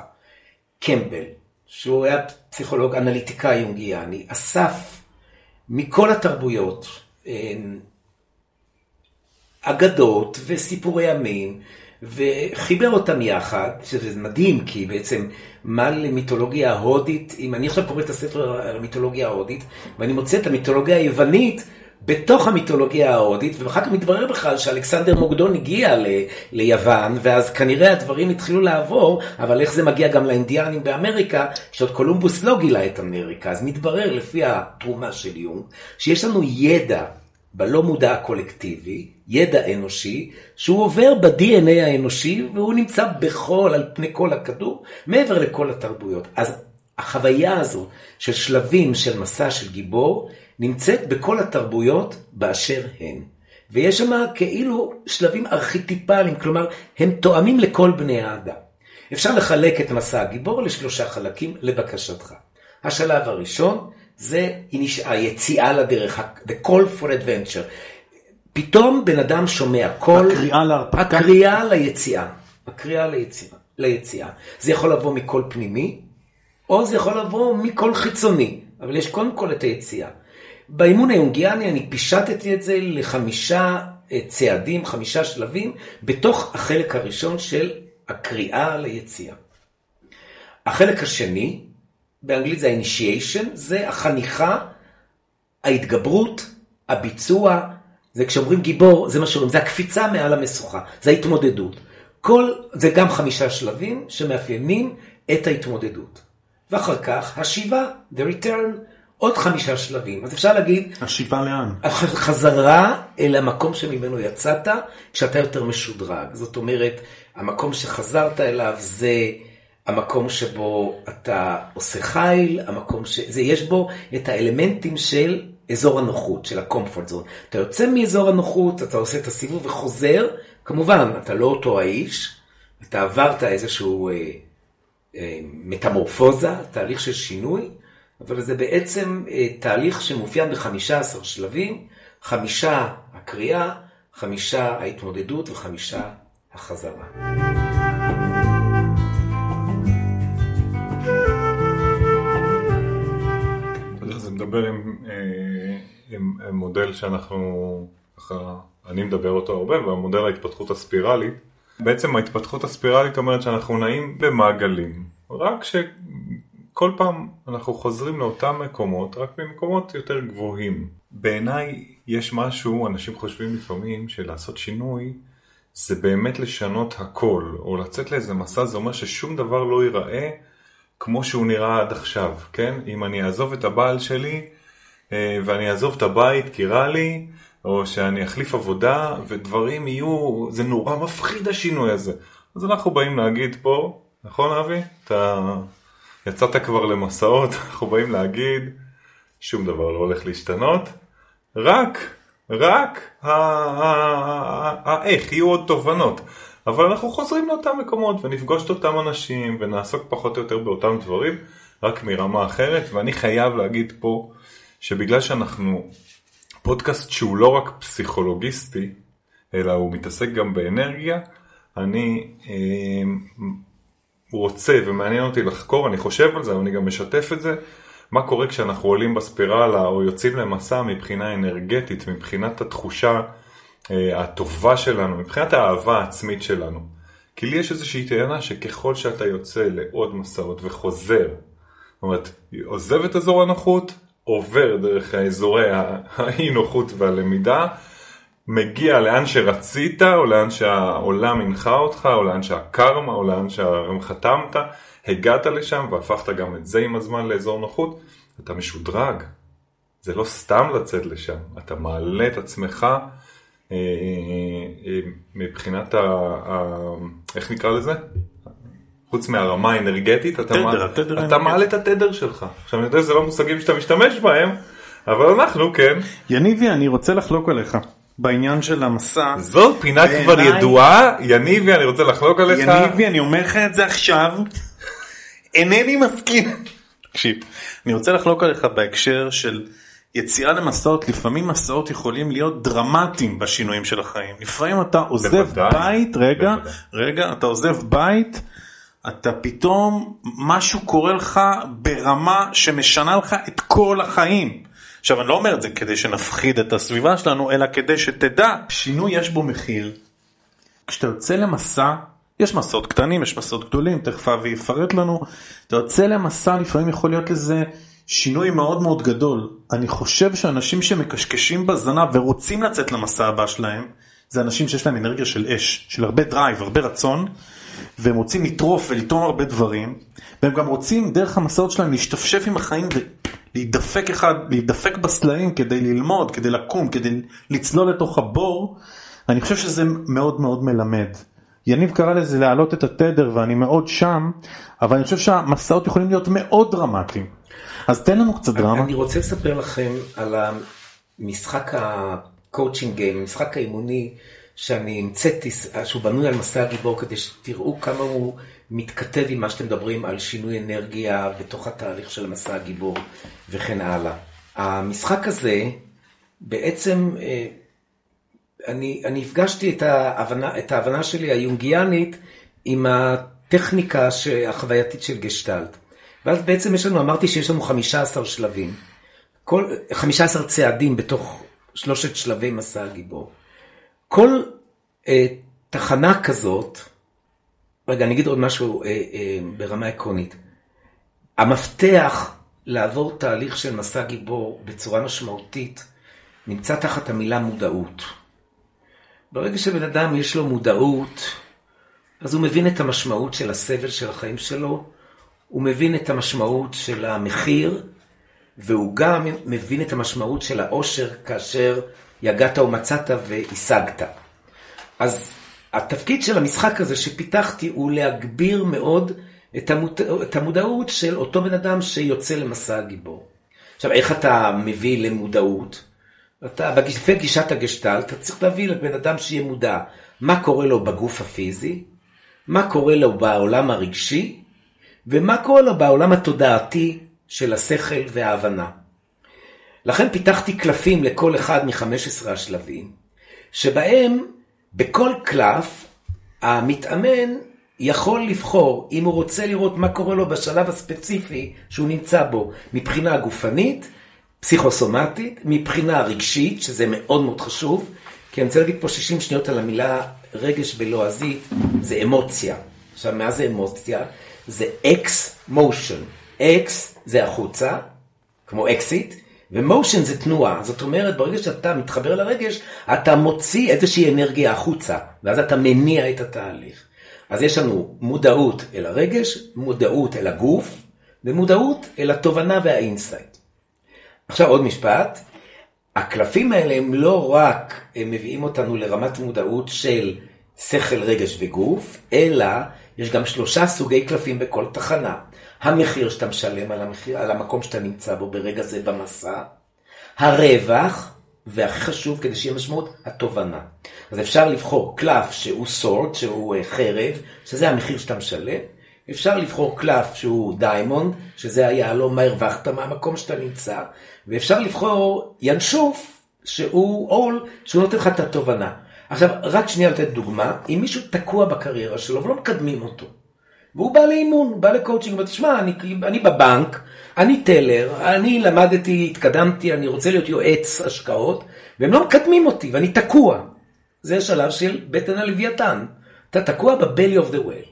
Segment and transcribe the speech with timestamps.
[0.80, 1.24] קמבל,
[1.66, 2.18] שהוא היה
[2.50, 5.02] פסיכולוג אנליטיקאי יונגיאני, אסף
[5.68, 6.86] מכל התרבויות
[9.70, 11.60] אגדות וסיפורי ימים,
[12.02, 15.26] וחיבר אותם יחד, שזה מדהים, כי בעצם
[15.64, 19.64] מה למיתולוגיה ההודית, אם אני עכשיו קורא את הספר על המיתולוגיה ההודית,
[19.98, 21.64] ואני מוצא את המיתולוגיה היוונית,
[22.04, 26.06] בתוך המיתולוגיה ההודית, ואחר כך מתברר בכלל שאלכסנדר מוקדון הגיע ל,
[26.52, 32.44] ליוון, ואז כנראה הדברים התחילו לעבור, אבל איך זה מגיע גם לאינדיאנים באמריקה, שעוד קולומבוס
[32.44, 35.62] לא גילה את אמריקה, אז מתברר לפי התרומה של יונג,
[35.98, 37.04] שיש לנו ידע
[37.58, 44.32] בלא מודע הקולקטיבי, ידע אנושי, שהוא עובר ב-DNA האנושי והוא נמצא בכל, על פני כל
[44.32, 46.28] הכדור, מעבר לכל התרבויות.
[46.36, 46.52] אז
[46.98, 47.86] החוויה הזו
[48.18, 53.22] של שלבים של מסע של גיבור, נמצאת בכל התרבויות באשר הן.
[53.70, 56.66] ויש שם כאילו שלבים ארכיטיפליים, כלומר,
[56.98, 58.56] הם תואמים לכל בני האדם.
[59.12, 62.34] אפשר לחלק את מסע הגיבור לשלושה חלקים לבקשתך.
[62.84, 64.52] השלב הראשון זה
[65.04, 67.64] היציאה לדרך, the call for adventure.
[68.52, 72.26] פתאום בן אדם שומע קול, הקריאה להרפתקה, הקריאה ליציאה,
[72.66, 74.28] הקריאה ליציאה, ליציאה.
[74.60, 76.00] זה יכול לבוא מקול פנימי,
[76.70, 80.08] או זה יכול לבוא מקול חיצוני, אבל יש קודם כל את היציאה.
[80.68, 83.78] באימון היונגיאני אני פישטתי את זה לחמישה
[84.12, 87.70] אה, צעדים, חמישה שלבים, בתוך החלק הראשון של
[88.08, 89.34] הקריאה ליציאה.
[90.66, 91.67] החלק השני,
[92.22, 94.58] באנגלית זה ה-initiation, זה החניכה,
[95.64, 96.46] ההתגברות,
[96.88, 97.60] הביצוע,
[98.14, 101.76] זה כשאומרים גיבור, זה מה שאומרים, זה הקפיצה מעל המשוכה, זה ההתמודדות.
[102.20, 104.96] כל, זה גם חמישה שלבים שמאפיינים
[105.32, 106.20] את ההתמודדות.
[106.70, 108.78] ואחר כך השיבה, the return,
[109.18, 110.24] עוד חמישה שלבים.
[110.24, 111.90] אז אפשר להגיד, השיבה לאן?
[111.90, 114.68] חזרה אל המקום שממנו יצאת,
[115.12, 116.26] כשאתה יותר משודרג.
[116.32, 117.00] זאת אומרת,
[117.36, 119.12] המקום שחזרת אליו זה
[119.88, 123.20] המקום שבו אתה עושה חיל, המקום ש...
[123.20, 127.28] זה יש בו את האלמנטים של אזור הנוחות, של ה-comfort zone.
[127.48, 130.28] אתה יוצא מאזור הנוחות, אתה עושה את הסיבוב וחוזר,
[130.64, 132.36] כמובן, אתה לא אותו האיש,
[132.88, 134.30] אתה עברת איזשהו אה,
[135.16, 137.70] אה, מטמורפוזה, תהליך של שינוי,
[138.20, 141.86] אבל זה בעצם אה, תהליך שמאופיין ב-15 שלבים,
[142.22, 143.74] חמישה הקריאה,
[144.14, 146.10] חמישה ההתמודדות וחמישה
[146.54, 148.27] החזרה.
[154.38, 155.78] מדבר עם, אה,
[156.10, 158.54] עם, עם מודל שאנחנו, ככה,
[158.86, 161.34] אני מדבר אותו הרבה, והמודל ההתפתחות הספירלית.
[161.80, 169.30] בעצם ההתפתחות הספירלית אומרת שאנחנו נעים במעגלים, רק שכל פעם אנחנו חוזרים לאותם מקומות, רק
[169.38, 170.88] במקומות יותר גבוהים.
[171.10, 175.12] בעיניי יש משהו, אנשים חושבים לפעמים שלעשות שינוי
[175.74, 180.30] זה באמת לשנות הכל, או לצאת לאיזה מסע, זה אומר ששום דבר לא ייראה
[181.00, 182.74] כמו שהוא נראה עד עכשיו, כן?
[182.86, 184.46] אם אני אעזוב את הבעל שלי
[185.12, 187.26] אה, ואני אעזוב את הבית כי רע לי,
[187.64, 192.12] או שאני אחליף עבודה ודברים יהיו, זה נורא מפחיד השינוי הזה.
[192.56, 194.80] אז אנחנו באים להגיד פה, נכון אבי?
[195.04, 195.54] אתה
[196.26, 198.62] יצאת כבר למסעות, אנחנו באים להגיד,
[199.40, 200.88] שום דבר לא הולך להשתנות,
[201.56, 201.98] רק,
[202.50, 203.00] רק
[204.84, 206.20] האיך, יהיו עוד תובנות.
[206.68, 211.34] אבל אנחנו חוזרים לאותם מקומות ונפגוש את אותם אנשים ונעסוק פחות או יותר באותם דברים,
[211.82, 214.32] רק מרמה אחרת, ואני חייב להגיד פה
[214.80, 215.86] שבגלל שאנחנו
[216.62, 218.90] פודקאסט שהוא לא רק פסיכולוגיסטי,
[219.54, 221.20] אלא הוא מתעסק גם באנרגיה,
[221.76, 223.02] אני אה,
[224.32, 227.54] רוצה ומעניין אותי לחקור, אני חושב על זה, אבל אני גם משתף את זה,
[228.10, 233.22] מה קורה כשאנחנו עולים בספירלה או יוצאים למסע מבחינה אנרגטית, מבחינת התחושה
[233.90, 236.80] הטובה שלנו, מבחינת האהבה העצמית שלנו.
[237.36, 242.30] כי לי יש איזושהי טענה שככל שאתה יוצא לעוד מסעות וחוזר, זאת אומרת,
[242.64, 245.66] עוזב את אזור הנוחות, עובר דרך האזורי
[246.16, 247.66] האי נוחות והלמידה,
[248.48, 254.56] מגיע לאן שרצית, או לאן שהעולם הנחה אותך, או לאן שהקרמה, או לאן שחתמת,
[255.06, 258.00] הגעת לשם והפכת גם את זה עם הזמן לאזור נוחות,
[258.44, 259.22] אתה משודרג.
[260.00, 263.06] זה לא סתם לצאת לשם, אתה מעלה את עצמך אה, אה,
[265.34, 266.00] מבחינת ה...
[267.36, 267.92] איך נקרא לזה?
[269.10, 272.46] חוץ מהרמה האנרגטית, אתה, התדר, התדר אתה מעלה את התדר שלך.
[272.64, 274.50] עכשיו אני יודע שזה לא מושגים שאתה משתמש בהם,
[275.06, 275.98] אבל אנחנו כן.
[276.30, 277.78] יניבי, אני רוצה לחלוק עליך.
[278.18, 279.34] בעניין של המסע.
[279.38, 280.24] זו פינה בעיני...
[280.24, 282.58] כבר ידועה, יניבי, אני רוצה לחלוק עליך.
[282.58, 284.32] יניבי, אני אומר לך את זה עכשיו,
[285.54, 286.50] אינני מסכים.
[287.12, 287.36] תקשיב,
[287.86, 289.66] אני רוצה לחלוק עליך בהקשר של
[290.14, 294.36] יציאה למסעות, לפעמים מסעות יכולים להיות דרמטיים בשינויים של החיים.
[294.40, 296.72] לפעמים אתה עוזב בוודאי, בית, רגע, בוודאי.
[296.94, 298.42] רגע, אתה עוזב בית,
[299.08, 304.62] אתה פתאום, משהו קורה לך ברמה שמשנה לך את כל החיים.
[305.00, 309.14] עכשיו אני לא אומר את זה כדי שנפחיד את הסביבה שלנו, אלא כדי שתדע, שינוי
[309.14, 309.92] יש בו מחיר.
[310.86, 311.94] כשאתה יוצא למסע,
[312.40, 315.20] יש מסעות קטנים, יש מסעות גדולים, תכף אבי יפרט לנו,
[315.66, 317.62] אתה יוצא למסע, לפעמים יכול להיות לזה
[318.10, 319.50] שינוי מאוד מאוד גדול.
[319.72, 323.84] אני חושב שאנשים שמקשקשים בזנב ורוצים לצאת למסע הבא שלהם,
[324.28, 327.26] זה אנשים שיש להם אנרגיה של אש, של הרבה drive, הרבה רצון,
[327.98, 329.98] והם רוצים לטרוף ולטעום הרבה דברים,
[330.42, 332.88] והם גם רוצים דרך המסעות שלהם להשתפשף עם החיים
[333.54, 338.78] ולהידפק אחד, להידפק בסלעים כדי ללמוד, כדי לקום, כדי לצלול לתוך הבור,
[339.28, 341.08] אני חושב שזה מאוד מאוד מלמד.
[341.66, 344.30] יניב קרא לזה להעלות את התדר ואני מאוד שם,
[344.82, 347.37] אבל אני חושב שהמסעות יכולים להיות מאוד דרמטיים.
[347.88, 348.84] אז תן לנו קצת דרמה.
[348.84, 350.34] אני רוצה לספר לכם על
[351.18, 354.14] המשחק ה coaching game, המשחק האימוני
[354.56, 355.50] שאני המצאתי,
[355.84, 358.36] שהוא בנוי על מסע הגיבור, כדי שתראו כמה הוא
[358.70, 362.96] מתכתב עם מה שאתם מדברים על שינוי אנרגיה בתוך התהליך של מסע הגיבור
[363.50, 364.16] וכן הלאה.
[364.56, 365.64] המשחק הזה,
[366.40, 367.46] בעצם, אה,
[368.68, 372.16] אני, אני הפגשתי את ההבנה, את ההבנה שלי היונגיאנית
[372.64, 374.08] עם הטכניקה
[374.48, 375.76] החווייתית של גשטלט.
[376.26, 378.74] ואז בעצם יש לנו, אמרתי שיש לנו 15 שלבים.
[379.44, 381.42] כל, 15 צעדים בתוך
[381.74, 383.30] שלושת שלבי מסע הגיבור.
[384.08, 384.42] כל
[385.08, 385.26] אה,
[385.70, 386.78] תחנה כזאת,
[387.88, 390.36] רגע, אני אגיד עוד משהו אה, אה, ברמה עקרונית.
[391.38, 392.34] המפתח
[392.66, 395.84] לעבור תהליך של מסע גיבור בצורה משמעותית
[396.46, 398.02] נמצא תחת המילה מודעות.
[399.32, 401.30] ברגע שבן אדם יש לו מודעות,
[402.20, 404.84] אז הוא מבין את המשמעות של הסבל של החיים שלו,
[405.48, 407.82] הוא מבין את המשמעות של המחיר,
[408.58, 411.80] והוא גם מבין את המשמעות של העושר כאשר
[412.22, 414.02] יגעת ומצאת והשגת.
[414.98, 415.30] אז
[415.72, 419.12] התפקיד של המשחק הזה שפיתחתי הוא להגביר מאוד
[419.56, 420.00] את, המוד...
[420.22, 423.26] את המודעות של אותו בן אדם שיוצא למסע הגיבור.
[423.76, 425.84] עכשיו, איך אתה מביא למודעות?
[426.46, 429.78] אתה, לפי גישת הגשטל, אתה צריך להביא לבן אדם שיהיה מודע
[430.20, 431.84] מה קורה לו בגוף הפיזי,
[432.46, 434.42] מה קורה לו בעולם הרגשי,
[435.08, 438.70] ומה קורה לו בעולם התודעתי של השכל וההבנה.
[439.84, 442.90] לכן פיתחתי קלפים לכל אחד מ-15 השלבים,
[443.52, 444.26] שבהם
[444.74, 445.86] בכל קלף
[446.42, 447.34] המתאמן
[447.80, 453.18] יכול לבחור אם הוא רוצה לראות מה קורה לו בשלב הספציפי שהוא נמצא בו, מבחינה
[453.18, 453.88] גופנית,
[454.40, 457.90] פסיכוסומטית, מבחינה רגשית, שזה מאוד מאוד חשוב,
[458.32, 460.02] כי אני רוצה להגיד פה 60 שניות על המילה
[460.34, 461.48] רגש בלועזית,
[461.80, 462.56] זה אמוציה.
[462.94, 464.00] עכשיו, מה זה אמוציה?
[464.48, 466.02] זה ex motion.
[466.42, 467.78] ex זה החוצה,
[468.46, 469.14] כמו exit,
[469.50, 470.60] ו motion זה תנועה.
[470.62, 472.60] זאת אומרת, ברגע שאתה מתחבר לרגש,
[472.92, 476.84] אתה מוציא איזושהי אנרגיה החוצה, ואז אתה מניע את התהליך.
[477.30, 480.74] אז יש לנו מודעות אל הרגש, מודעות אל הגוף,
[481.24, 483.36] ומודעות אל התובנה וה insight.
[484.28, 485.18] עכשיו עוד משפט,
[485.96, 490.16] הקלפים האלה הם לא רק הם מביאים אותנו לרמת מודעות של
[490.58, 492.46] שכל, רגש וגוף, אלא
[492.98, 495.16] יש גם שלושה סוגי קלפים בכל תחנה.
[495.60, 499.42] המחיר שאתה משלם על, המחיר, על המקום שאתה נמצא בו ברגע זה במסע,
[500.18, 501.14] הרווח,
[501.46, 503.60] והכי חשוב כדי שיהיה משמעות, התובנה.
[504.10, 508.60] אז אפשר לבחור קלף שהוא sword, שהוא אה, חרב, שזה המחיר שאתה משלם.
[509.10, 513.82] אפשר לבחור קלף שהוא diamond, שזה היהלום, מה הרווחת מהמקום שאתה נמצא.
[514.26, 518.72] ואפשר לבחור ינשוף, שהוא עול, שהוא נותן לך את התובנה.
[519.10, 523.06] עכשיו, רק שנייה לתת דוגמה, אם מישהו תקוע בקריירה שלו ולא מקדמים אותו,
[523.74, 526.80] והוא בא לאימון, בא לקואוצ'ינג, הוא אומר, תשמע, אני, אני בבנק,
[527.16, 531.44] אני טלר, אני למדתי, התקדמתי, אני רוצה להיות יועץ השקעות,
[531.80, 533.44] והם לא מקדמים אותי, ואני תקוע.
[534.02, 535.86] זה השלב של בטן הלוויתן.
[536.30, 537.68] אתה תקוע ב-belly of the well.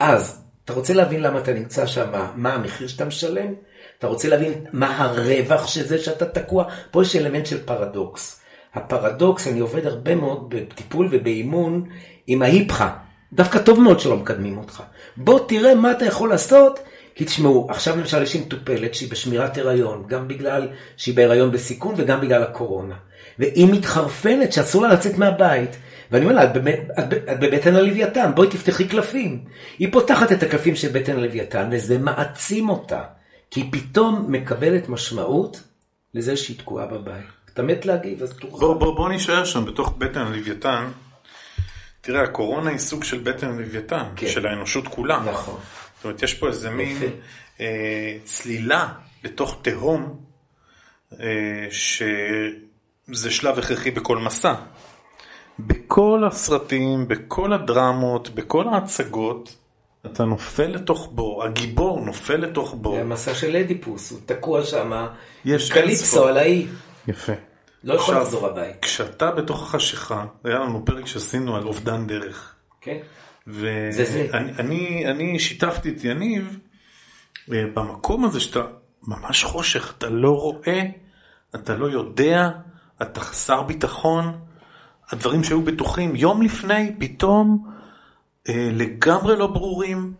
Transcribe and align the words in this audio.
אז, 0.00 0.42
אתה 0.64 0.72
רוצה 0.72 0.94
להבין 0.94 1.22
למה 1.22 1.38
אתה 1.38 1.52
נמצא 1.52 1.86
שם, 1.86 2.12
מה 2.34 2.54
המחיר 2.54 2.88
שאתה 2.88 3.04
משלם? 3.04 3.54
אתה 3.98 4.06
רוצה 4.06 4.28
להבין 4.28 4.52
מה 4.72 4.96
הרווח 4.96 5.66
של 5.66 5.82
זה 5.82 5.98
שאתה 5.98 6.26
תקוע? 6.26 6.64
פה 6.90 7.02
יש 7.02 7.16
אלמנט 7.16 7.46
של 7.46 7.62
פרדוקס. 7.64 8.41
הפרדוקס, 8.74 9.48
אני 9.48 9.60
עובד 9.60 9.86
הרבה 9.86 10.14
מאוד 10.14 10.54
בטיפול 10.54 11.08
ובאימון 11.10 11.84
עם 12.26 12.42
ההיפכה. 12.42 12.96
דווקא 13.32 13.58
טוב 13.58 13.80
מאוד 13.80 14.00
שלא 14.00 14.16
מקדמים 14.16 14.58
אותך. 14.58 14.82
בוא 15.16 15.40
תראה 15.48 15.74
מה 15.74 15.90
אתה 15.90 16.04
יכול 16.04 16.28
לעשות, 16.28 16.78
כי 17.14 17.24
תשמעו, 17.24 17.66
עכשיו 17.70 17.96
למשל 17.96 18.22
יש 18.22 18.34
לי 18.34 18.40
מטופלת 18.40 18.94
שהיא 18.94 19.10
בשמירת 19.10 19.58
הריון, 19.58 20.04
גם 20.06 20.28
בגלל 20.28 20.68
שהיא 20.96 21.16
בהריון 21.16 21.50
בסיכון 21.52 21.94
וגם 21.96 22.20
בגלל 22.20 22.42
הקורונה. 22.42 22.94
והיא 23.38 23.72
מתחרפנת 23.72 24.52
שאסור 24.52 24.82
לה 24.82 24.92
לצאת 24.92 25.18
מהבית. 25.18 25.70
ואני 26.10 26.24
אומר 26.24 26.34
לה, 26.34 26.44
את, 26.44 26.56
את, 26.98 27.12
את 27.12 27.40
בבטן 27.40 27.76
הלוויתן, 27.76 28.30
בואי 28.34 28.48
תפתחי 28.48 28.88
קלפים. 28.88 29.44
היא 29.78 29.92
פותחת 29.92 30.32
את 30.32 30.42
הקלפים 30.42 30.76
של 30.76 30.88
בטן 30.88 31.16
הלוויתן, 31.16 31.68
וזה 31.72 31.98
מעצים 31.98 32.68
אותה. 32.68 33.02
כי 33.50 33.60
היא 33.60 33.72
פתאום 33.72 34.26
מקבלת 34.28 34.88
משמעות 34.88 35.60
לזה 36.14 36.36
שהיא 36.36 36.58
תקועה 36.58 36.86
בבית. 36.86 37.41
אתה 37.52 37.62
מת 37.62 37.86
להגיב, 37.86 38.22
אז 38.22 38.32
תוכל. 38.32 38.60
בוא, 38.60 38.74
בוא, 38.74 38.96
בוא 38.96 39.08
נשאר 39.08 39.44
שם 39.44 39.64
בתוך 39.64 39.94
בטן 39.98 40.20
הלוויתן. 40.20 40.88
תראה, 42.00 42.22
הקורונה 42.22 42.70
היא 42.70 42.78
סוג 42.78 43.04
של 43.04 43.18
בטן 43.18 43.48
הלוויתן, 43.48 44.04
כן. 44.16 44.28
של 44.28 44.46
האנושות 44.46 44.88
כולה. 44.88 45.20
נכון. 45.26 45.60
זאת 45.96 46.04
אומרת, 46.04 46.22
יש 46.22 46.34
פה 46.34 46.46
איזה 46.46 46.70
מין 46.70 46.96
אה, 47.60 48.16
צלילה 48.24 48.88
לתוך 49.24 49.58
תהום, 49.62 50.16
אה, 51.20 51.66
שזה 51.70 53.30
שלב 53.30 53.58
הכרחי 53.58 53.90
בכל 53.90 54.18
מסע. 54.18 54.54
בכל 55.58 56.24
הסרטים, 56.26 57.08
בכל 57.08 57.52
הדרמות, 57.52 58.28
בכל 58.34 58.68
ההצגות, 58.68 59.56
אתה 60.06 60.24
נופל 60.24 60.66
לתוך 60.66 61.08
בור, 61.12 61.44
הגיבור 61.44 62.00
נופל 62.00 62.36
לתוך 62.36 62.74
בור. 62.74 62.94
זה 62.94 63.00
המסע 63.00 63.34
של 63.34 63.56
אדיפוס, 63.56 64.10
הוא 64.10 64.20
תקוע 64.26 64.64
שם, 64.64 65.06
יש 65.44 65.72
קליפסו 65.72 66.28
על 66.28 66.38
האי. 66.38 66.66
יפה. 67.08 67.32
לא 67.84 67.94
יכול 67.94 68.16
לחזור 68.16 68.46
הבית. 68.46 68.76
כשאתה 68.82 69.30
בתוך 69.30 69.62
החשיכה, 69.62 70.24
היה 70.44 70.58
לנו 70.58 70.84
פרק 70.84 71.06
שעשינו 71.06 71.56
על 71.56 71.66
אובדן 71.66 72.06
דרך. 72.06 72.54
כן. 72.80 72.98
ואני 73.46 75.04
אני 75.06 75.38
שיתפתי 75.38 75.90
את 75.90 76.04
יניב 76.04 76.58
אה, 77.52 77.64
במקום 77.74 78.24
הזה 78.24 78.40
שאתה 78.40 78.60
ממש 79.02 79.44
חושך, 79.44 79.94
אתה 79.98 80.08
לא 80.08 80.30
רואה, 80.30 80.82
אתה 81.54 81.76
לא 81.76 81.86
יודע, 81.86 82.50
אתה 83.02 83.20
חסר 83.20 83.62
ביטחון, 83.62 84.38
הדברים 85.10 85.44
שהיו 85.44 85.62
בטוחים 85.62 86.16
יום 86.16 86.42
לפני, 86.42 86.92
פתאום 86.98 87.70
אה, 88.48 88.68
לגמרי 88.72 89.36
לא 89.36 89.46
ברורים. 89.46 90.14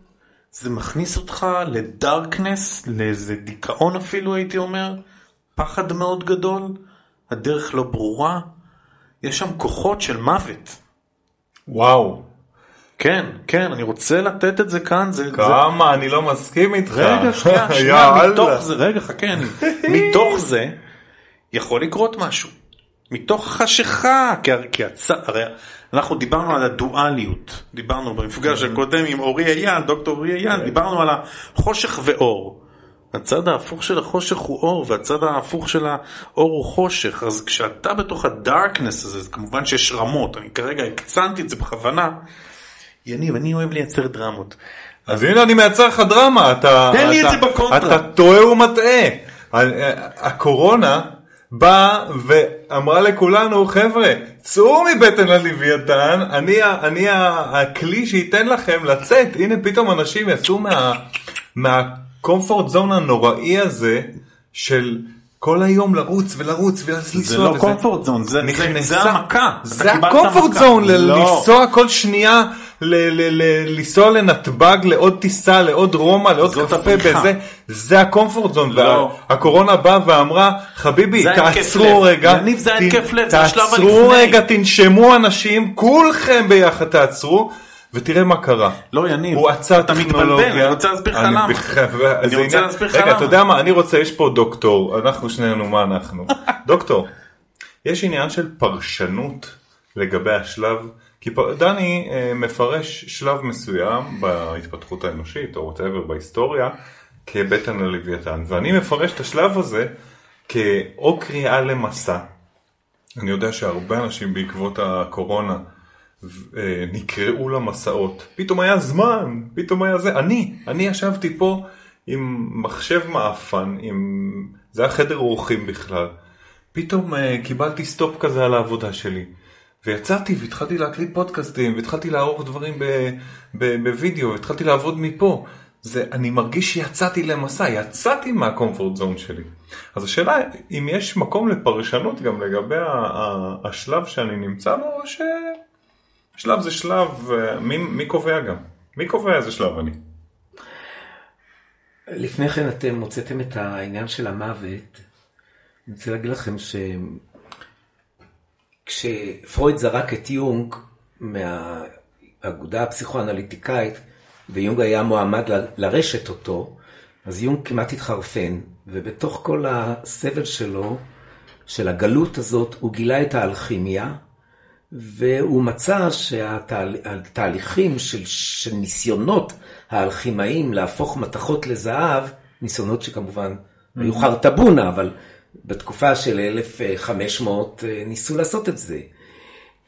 זה 0.51 0.69
מכניס 0.69 1.17
אותך 1.17 1.47
לדארקנס, 1.67 2.87
לאיזה 2.87 3.35
דיכאון 3.35 3.95
אפילו 3.95 4.35
הייתי 4.35 4.57
אומר, 4.57 4.95
פחד 5.55 5.93
מאוד 5.93 6.23
גדול, 6.23 6.61
הדרך 7.31 7.75
לא 7.75 7.83
ברורה, 7.83 8.39
יש 9.23 9.39
שם 9.39 9.49
כוחות 9.57 10.01
של 10.01 10.17
מוות. 10.17 10.75
וואו. 11.67 12.23
כן, 12.97 13.25
כן, 13.47 13.71
אני 13.71 13.83
רוצה 13.83 14.21
לתת 14.21 14.59
את 14.59 14.69
זה 14.69 14.79
כאן. 14.79 15.11
זה, 15.11 15.31
כמה, 15.31 15.85
זה... 15.87 15.93
אני 15.93 16.09
לא 16.09 16.21
מסכים 16.21 16.75
איתך. 16.75 16.97
רגע, 16.97 17.33
שנייה, 17.33 17.67
שנייה, 17.73 18.13
מתוך 18.31 18.59
זה, 18.59 18.73
רגע, 18.73 18.99
חכה, 18.99 19.27
מתוך 19.93 20.37
זה 20.37 20.69
יכול 21.53 21.81
לקרות 21.81 22.17
משהו. 22.17 22.49
מתוך 23.11 23.47
החשיכה, 23.47 24.35
כי, 24.43 24.51
כי 24.71 24.85
הצ... 24.85 25.11
הרי 25.11 25.43
אנחנו 25.93 26.15
דיברנו 26.15 26.55
על 26.55 26.63
הדואליות, 26.63 27.63
דיברנו 27.73 28.15
במפגש 28.15 28.63
הקודם 28.63 29.05
עם 29.07 29.19
אורי 29.19 29.45
אייל, 29.45 29.81
דוקטור 29.81 30.17
אורי 30.17 30.31
אייל, 30.31 30.57
כן. 30.57 30.65
דיברנו 30.65 31.01
על 31.01 31.09
החושך 31.09 31.99
ואור. 32.03 32.62
הצד 33.13 33.47
ההפוך 33.47 33.83
של 33.83 33.99
החושך 33.99 34.37
הוא 34.37 34.59
אור, 34.61 34.85
והצד 34.87 35.23
ההפוך 35.23 35.69
של 35.69 35.85
האור 35.85 36.51
הוא 36.51 36.65
חושך, 36.65 37.23
אז 37.23 37.43
כשאתה 37.45 37.93
בתוך 37.93 38.25
הדארקנס 38.25 39.05
הזה, 39.05 39.29
כמובן 39.29 39.65
שיש 39.65 39.91
רמות, 39.91 40.37
אני 40.37 40.49
כרגע 40.49 40.83
הקצנתי 40.83 41.41
את 41.41 41.49
זה 41.49 41.55
בכוונה, 41.55 42.09
יניב, 43.05 43.35
אני 43.35 43.53
אוהב 43.53 43.71
לייצר 43.71 44.07
דרמות. 44.07 44.55
אז 45.07 45.23
הנה 45.23 45.43
אני 45.43 45.53
מייצר 45.53 45.87
לך 45.87 45.99
דרמה, 45.99 46.51
אתה... 46.51 46.91
תן 46.93 47.09
לי 47.09 47.25
את 47.25 47.31
זה 47.31 47.37
בקונטרה. 47.37 47.77
אתה 47.77 47.99
טועה 47.99 48.47
ומטעה. 48.47 49.09
הקורונה 50.17 51.01
באה 51.51 52.05
ואמרה 52.25 53.01
לכולנו, 53.01 53.65
חבר'ה, 53.65 54.13
צאו 54.41 54.83
מבטן 54.83 55.27
הלוויתן, 55.27 56.19
אני, 56.31 56.63
אני 56.63 57.07
הכלי 57.09 58.05
שייתן 58.05 58.47
לכם 58.47 58.85
לצאת. 58.85 59.27
הנה 59.35 59.55
פתאום 59.63 59.91
אנשים 59.91 60.29
יצאו 60.29 60.59
מה... 61.55 61.83
מהקומפורט 62.23 62.69
זון 62.69 62.91
הנוראי 62.91 63.59
הזה 63.59 64.01
של 64.53 64.97
כל 65.39 65.63
היום 65.63 65.95
לרוץ 65.95 66.33
ולרוץ 66.37 66.83
ולנסוע. 66.85 67.21
זה 67.21 67.37
לא 67.37 67.55
קומפורט 67.57 68.03
זון, 68.03 68.23
זה, 68.23 68.41
המכה. 69.01 69.51
זה 69.63 69.91
הקומפורט 69.93 70.53
זון, 70.53 70.83
לא. 70.83 71.17
לנסוע 71.19 71.67
כל 71.67 71.87
שנייה 71.87 72.43
לנסוע 72.81 74.09
לנתב"ג, 74.09 74.77
לעוד 74.83 75.17
טיסה, 75.19 75.61
לעוד 75.61 75.95
רומא, 75.95 76.29
לעוד 76.29 76.55
קפה, 76.67 76.97
בזה, 76.97 77.33
זה 77.67 78.01
הקומפורט 78.01 78.53
זון. 78.53 78.71
לא. 78.71 79.11
והקורונה 79.29 79.75
באה 79.75 79.99
ואמרה, 80.05 80.51
חביבי, 80.75 81.23
תעצרו. 81.23 82.01
רגע, 82.01 82.39
תעצרו. 83.29 84.09
רגע, 84.09 84.41
תנשמו 84.41 85.15
אנשים, 85.15 85.75
כולכם 85.75 86.45
ביחד 86.49 86.85
תעצרו, 86.85 87.51
ותראה 87.93 88.23
מה 88.23 88.41
קרה. 88.41 88.71
לא, 88.93 89.09
יניב, 89.09 89.37
הוא 89.37 89.49
עצר 89.49 89.79
אתה 89.79 89.93
מתבלבל. 89.93 90.43
אני 90.43 90.65
רוצה 90.65 90.91
להסביר 90.91 91.13
לך 91.13 91.19
למה. 91.23 91.47
אני 92.23 92.35
רוצה 92.35 92.61
להסביר 92.61 92.87
לך 92.87 92.95
רגע, 92.95 93.05
למה. 93.05 93.15
אתה 93.15 93.23
יודע 93.23 93.43
מה, 93.43 93.59
אני 93.59 93.71
רוצה, 93.71 93.99
יש 93.99 94.11
פה 94.11 94.31
דוקטור, 94.35 94.99
אנחנו 94.99 95.29
שנינו, 95.29 95.69
מה 95.69 95.83
אנחנו? 95.83 96.25
דוקטור, 96.67 97.07
יש 97.85 98.03
עניין 98.03 98.29
של 98.29 98.49
פרשנות 98.57 99.55
לגבי 99.95 100.33
השלב, 100.33 100.77
כי 101.21 101.29
דני 101.57 102.09
אה, 102.11 102.33
מפרש 102.35 103.05
שלב 103.05 103.41
מסוים 103.41 104.21
בהתפתחות 104.21 105.03
האנושית, 105.03 105.55
או 105.55 105.61
whatever 105.61 106.01
בהיסטוריה, 106.01 106.69
כבטן 107.27 107.77
ללוויתן, 107.79 108.43
ואני 108.47 108.71
מפרש 108.71 109.13
את 109.13 109.19
השלב 109.19 109.57
הזה 109.57 109.87
כאו 110.49 111.19
קריאה 111.19 111.61
למסע. 111.61 112.17
אני 113.21 113.31
יודע 113.31 113.51
שהרבה 113.51 114.03
אנשים 114.03 114.33
בעקבות 114.33 114.79
הקורונה 114.81 115.57
נקראו 116.93 117.49
למסעות. 117.49 118.27
פתאום 118.35 118.59
היה 118.59 118.77
זמן, 118.77 119.41
פתאום 119.55 119.83
היה 119.83 119.97
זה. 119.97 120.19
אני, 120.19 120.53
אני 120.67 120.83
ישבתי 120.83 121.37
פה 121.37 121.65
עם 122.07 122.49
מחשב 122.61 123.01
מעפן, 123.09 123.77
עם... 123.81 124.47
זה 124.71 124.81
היה 124.81 124.91
חדר 124.91 125.17
אורחים 125.17 125.67
בכלל. 125.67 126.07
פתאום 126.71 127.13
אה, 127.13 127.37
קיבלתי 127.43 127.85
stop 127.85 128.19
כזה 128.19 128.45
על 128.45 128.53
העבודה 128.53 128.93
שלי. 128.93 129.25
ויצאתי 129.85 130.35
והתחלתי 130.39 130.77
להקליט 130.77 131.09
פודקאסטים, 131.13 131.75
והתחלתי 131.75 132.09
לערוך 132.09 132.45
דברים 132.45 132.73
בווידאו, 133.53 134.31
והתחלתי 134.31 134.63
לעבוד 134.63 134.99
מפה. 134.99 135.45
זה, 135.81 136.05
אני 136.11 136.29
מרגיש 136.29 136.73
שיצאתי 136.73 137.23
למסע, 137.23 137.69
יצאתי 137.69 138.31
מה 138.31 138.45
comfort 138.45 138.95
zone 138.95 139.17
שלי. 139.17 139.43
אז 139.95 140.03
השאלה 140.03 140.37
אם 140.71 140.89
יש 140.91 141.17
מקום 141.17 141.47
לפרשנות 141.47 142.21
גם 142.21 142.41
לגבי 142.41 142.75
השלב 143.63 144.05
שאני 144.05 144.35
נמצא 144.35 144.75
בו, 144.75 144.83
או 144.83 145.07
ששלב 146.37 146.61
זה 146.61 146.71
שלב, 146.71 147.31
אה, 147.31 147.59
מי, 147.59 147.77
מי 147.77 148.05
קובע 148.05 148.39
גם? 148.39 148.55
מי 148.97 149.07
קובע 149.07 149.35
איזה 149.37 149.51
שלב 149.51 149.79
אני? 149.79 149.91
לפני 152.07 152.49
כן 152.49 152.69
אתם 152.69 153.01
הוצאתם 153.01 153.41
את 153.41 153.55
העניין 153.57 154.07
של 154.07 154.27
המוות. 154.27 155.01
אני 155.87 155.95
רוצה 155.95 156.11
להגיד 156.11 156.31
לכם 156.31 156.55
שכשפרויד 158.87 159.77
זרק 159.77 160.13
את 160.13 160.29
יונג 160.29 160.75
מהאגודה 161.19 162.83
הפסיכואנליטיקאית, 162.83 163.93
ויונג 164.49 164.79
היה 164.79 165.03
מועמד 165.03 165.49
ל- 165.49 165.65
לרשת 165.77 166.29
אותו, 166.29 166.77
אז 167.25 167.43
יונג 167.43 167.67
כמעט 167.67 167.93
התחרפן, 167.93 168.59
ובתוך 168.87 169.39
כל 169.43 169.65
הסבל 169.67 170.45
שלו, 170.45 170.97
של 171.65 171.87
הגלות 171.87 172.37
הזאת, 172.37 172.75
הוא 172.79 172.93
גילה 172.93 173.21
את 173.21 173.33
האלכימיה, 173.33 174.13
והוא 174.93 175.63
מצא 175.63 176.09
שהתהליכים 176.09 177.99
של, 177.99 178.25
של 178.25 178.75
ניסיונות 178.75 179.53
האלכימאים 179.89 180.73
להפוך 180.73 181.17
מתכות 181.17 181.67
לזהב, 181.67 182.23
ניסיונות 182.61 183.01
שכמובן 183.01 183.55
היו 183.95 184.15
חרטבונה, 184.15 184.89
אבל 184.89 185.11
בתקופה 185.65 186.15
של 186.15 186.39
1500 186.39 187.83
אה, 187.87 188.03
ניסו 188.05 188.37
לעשות 188.37 188.69
את 188.69 188.77
זה. 188.77 188.99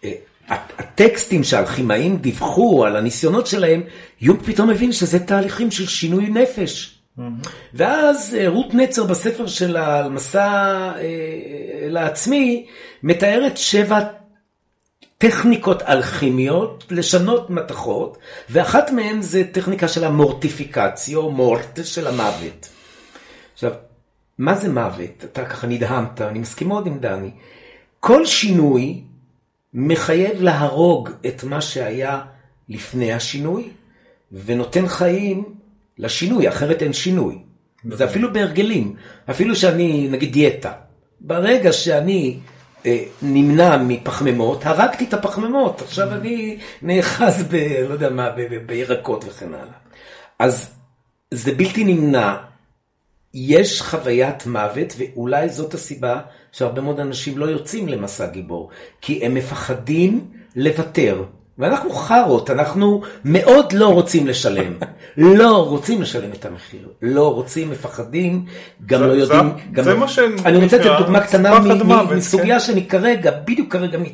אה, 0.03 0.11
הטקסטים 0.49 1.43
שהאלכימאים 1.43 2.17
דיווחו 2.17 2.85
על 2.85 2.95
הניסיונות 2.95 3.47
שלהם, 3.47 3.83
יונג 4.21 4.41
פתאום 4.45 4.69
הבין 4.69 4.91
שזה 4.91 5.19
תהליכים 5.19 5.71
של 5.71 5.87
שינוי 5.87 6.29
נפש. 6.29 6.99
ואז 7.73 8.35
אה, 8.39 8.49
רות 8.49 8.73
נצר 8.73 9.03
בספר 9.03 9.47
שלה 9.47 9.99
על 9.99 10.09
מסע 10.09 10.91
אה, 10.97 11.87
לעצמי, 11.89 12.65
מתארת 13.03 13.57
שבע 13.57 13.99
טכניקות 15.29 15.81
אלכימיות 15.81 16.85
לשנות 16.91 17.49
מתכות, 17.49 18.17
ואחת 18.49 18.91
מהן 18.91 19.21
זה 19.21 19.43
טכניקה 19.51 19.87
של 19.87 20.03
המורטיפיקציו, 20.03 21.29
מורט 21.29 21.79
של 21.83 22.07
המוות. 22.07 22.69
עכשיו, 23.53 23.71
מה 24.37 24.55
זה 24.55 24.69
מוות? 24.69 25.23
אתה 25.23 25.45
ככה 25.45 25.67
נדהמת, 25.67 26.21
אני 26.21 26.39
מסכים 26.39 26.67
מאוד 26.67 26.87
עם 26.87 26.99
דני. 26.99 27.29
כל 27.99 28.25
שינוי 28.25 29.01
מחייב 29.73 30.41
להרוג 30.41 31.09
את 31.27 31.43
מה 31.43 31.61
שהיה 31.61 32.21
לפני 32.69 33.13
השינוי, 33.13 33.69
ונותן 34.31 34.87
חיים 34.87 35.43
לשינוי, 35.97 36.49
אחרת 36.49 36.81
אין 36.81 36.93
שינוי. 36.93 37.37
זה 37.91 38.05
אפילו 38.05 38.33
בהרגלים, 38.33 38.95
אפילו 39.29 39.55
שאני, 39.55 40.07
נגיד 40.11 40.33
דיאטה. 40.33 40.71
ברגע 41.19 41.73
שאני 41.73 42.39
נמנע 43.21 43.77
מפחמימות, 43.77 44.65
הרגתי 44.65 45.05
את 45.05 45.13
הפחמימות, 45.13 45.81
עכשיו 45.81 46.13
אני 46.13 46.57
נאחז 46.81 47.43
ב... 47.49 47.55
לא 47.87 47.93
יודע 47.93 48.09
מה, 48.09 48.29
בירקות 48.65 49.25
וכן 49.27 49.53
הלאה. 49.53 49.73
אז 50.39 50.69
זה 51.31 51.51
בלתי 51.51 51.83
נמנע. 51.83 52.35
יש 53.33 53.81
חוויית 53.81 54.45
מוות, 54.45 54.93
ואולי 54.97 55.49
זאת 55.49 55.73
הסיבה 55.73 56.21
שהרבה 56.51 56.81
מאוד 56.81 56.99
אנשים 56.99 57.37
לא 57.37 57.45
יוצאים 57.45 57.87
למסע 57.87 58.27
גיבור, 58.27 58.69
כי 59.01 59.25
הם 59.25 59.33
מפחדים 59.33 60.31
לוותר. 60.55 61.23
ואנחנו 61.59 61.89
חארות, 61.89 62.49
אנחנו 62.49 63.01
מאוד 63.25 63.73
לא 63.73 63.87
רוצים 63.93 64.27
לשלם. 64.27 64.73
לא 65.17 65.65
רוצים 65.69 66.01
לשלם 66.01 66.29
את 66.39 66.45
המחיר. 66.45 66.87
לא 67.01 67.33
רוצים, 67.33 67.69
מפחדים, 67.71 68.45
גם 68.85 68.99
זה- 68.99 69.05
לא 69.07 69.13
זה- 69.13 69.19
יודעים... 69.19 69.49
גם 69.71 69.83
זה 69.83 69.93
לא- 69.93 69.99
מה 69.99 70.07
שנקרא 70.07 70.45
אני 70.49 70.57
רוצה 70.63 70.77
לתת 70.77 70.89
דוגמה 70.99 71.19
קטנה 71.19 71.59
מ- 71.59 71.87
מ- 71.91 72.17
מסוגיה 72.17 72.55
כן. 72.55 72.65
שאני 72.65 72.85
כרגע, 72.85 73.31
בדיוק 73.45 73.73
כרגע 73.73 73.97
מת, 73.97 74.11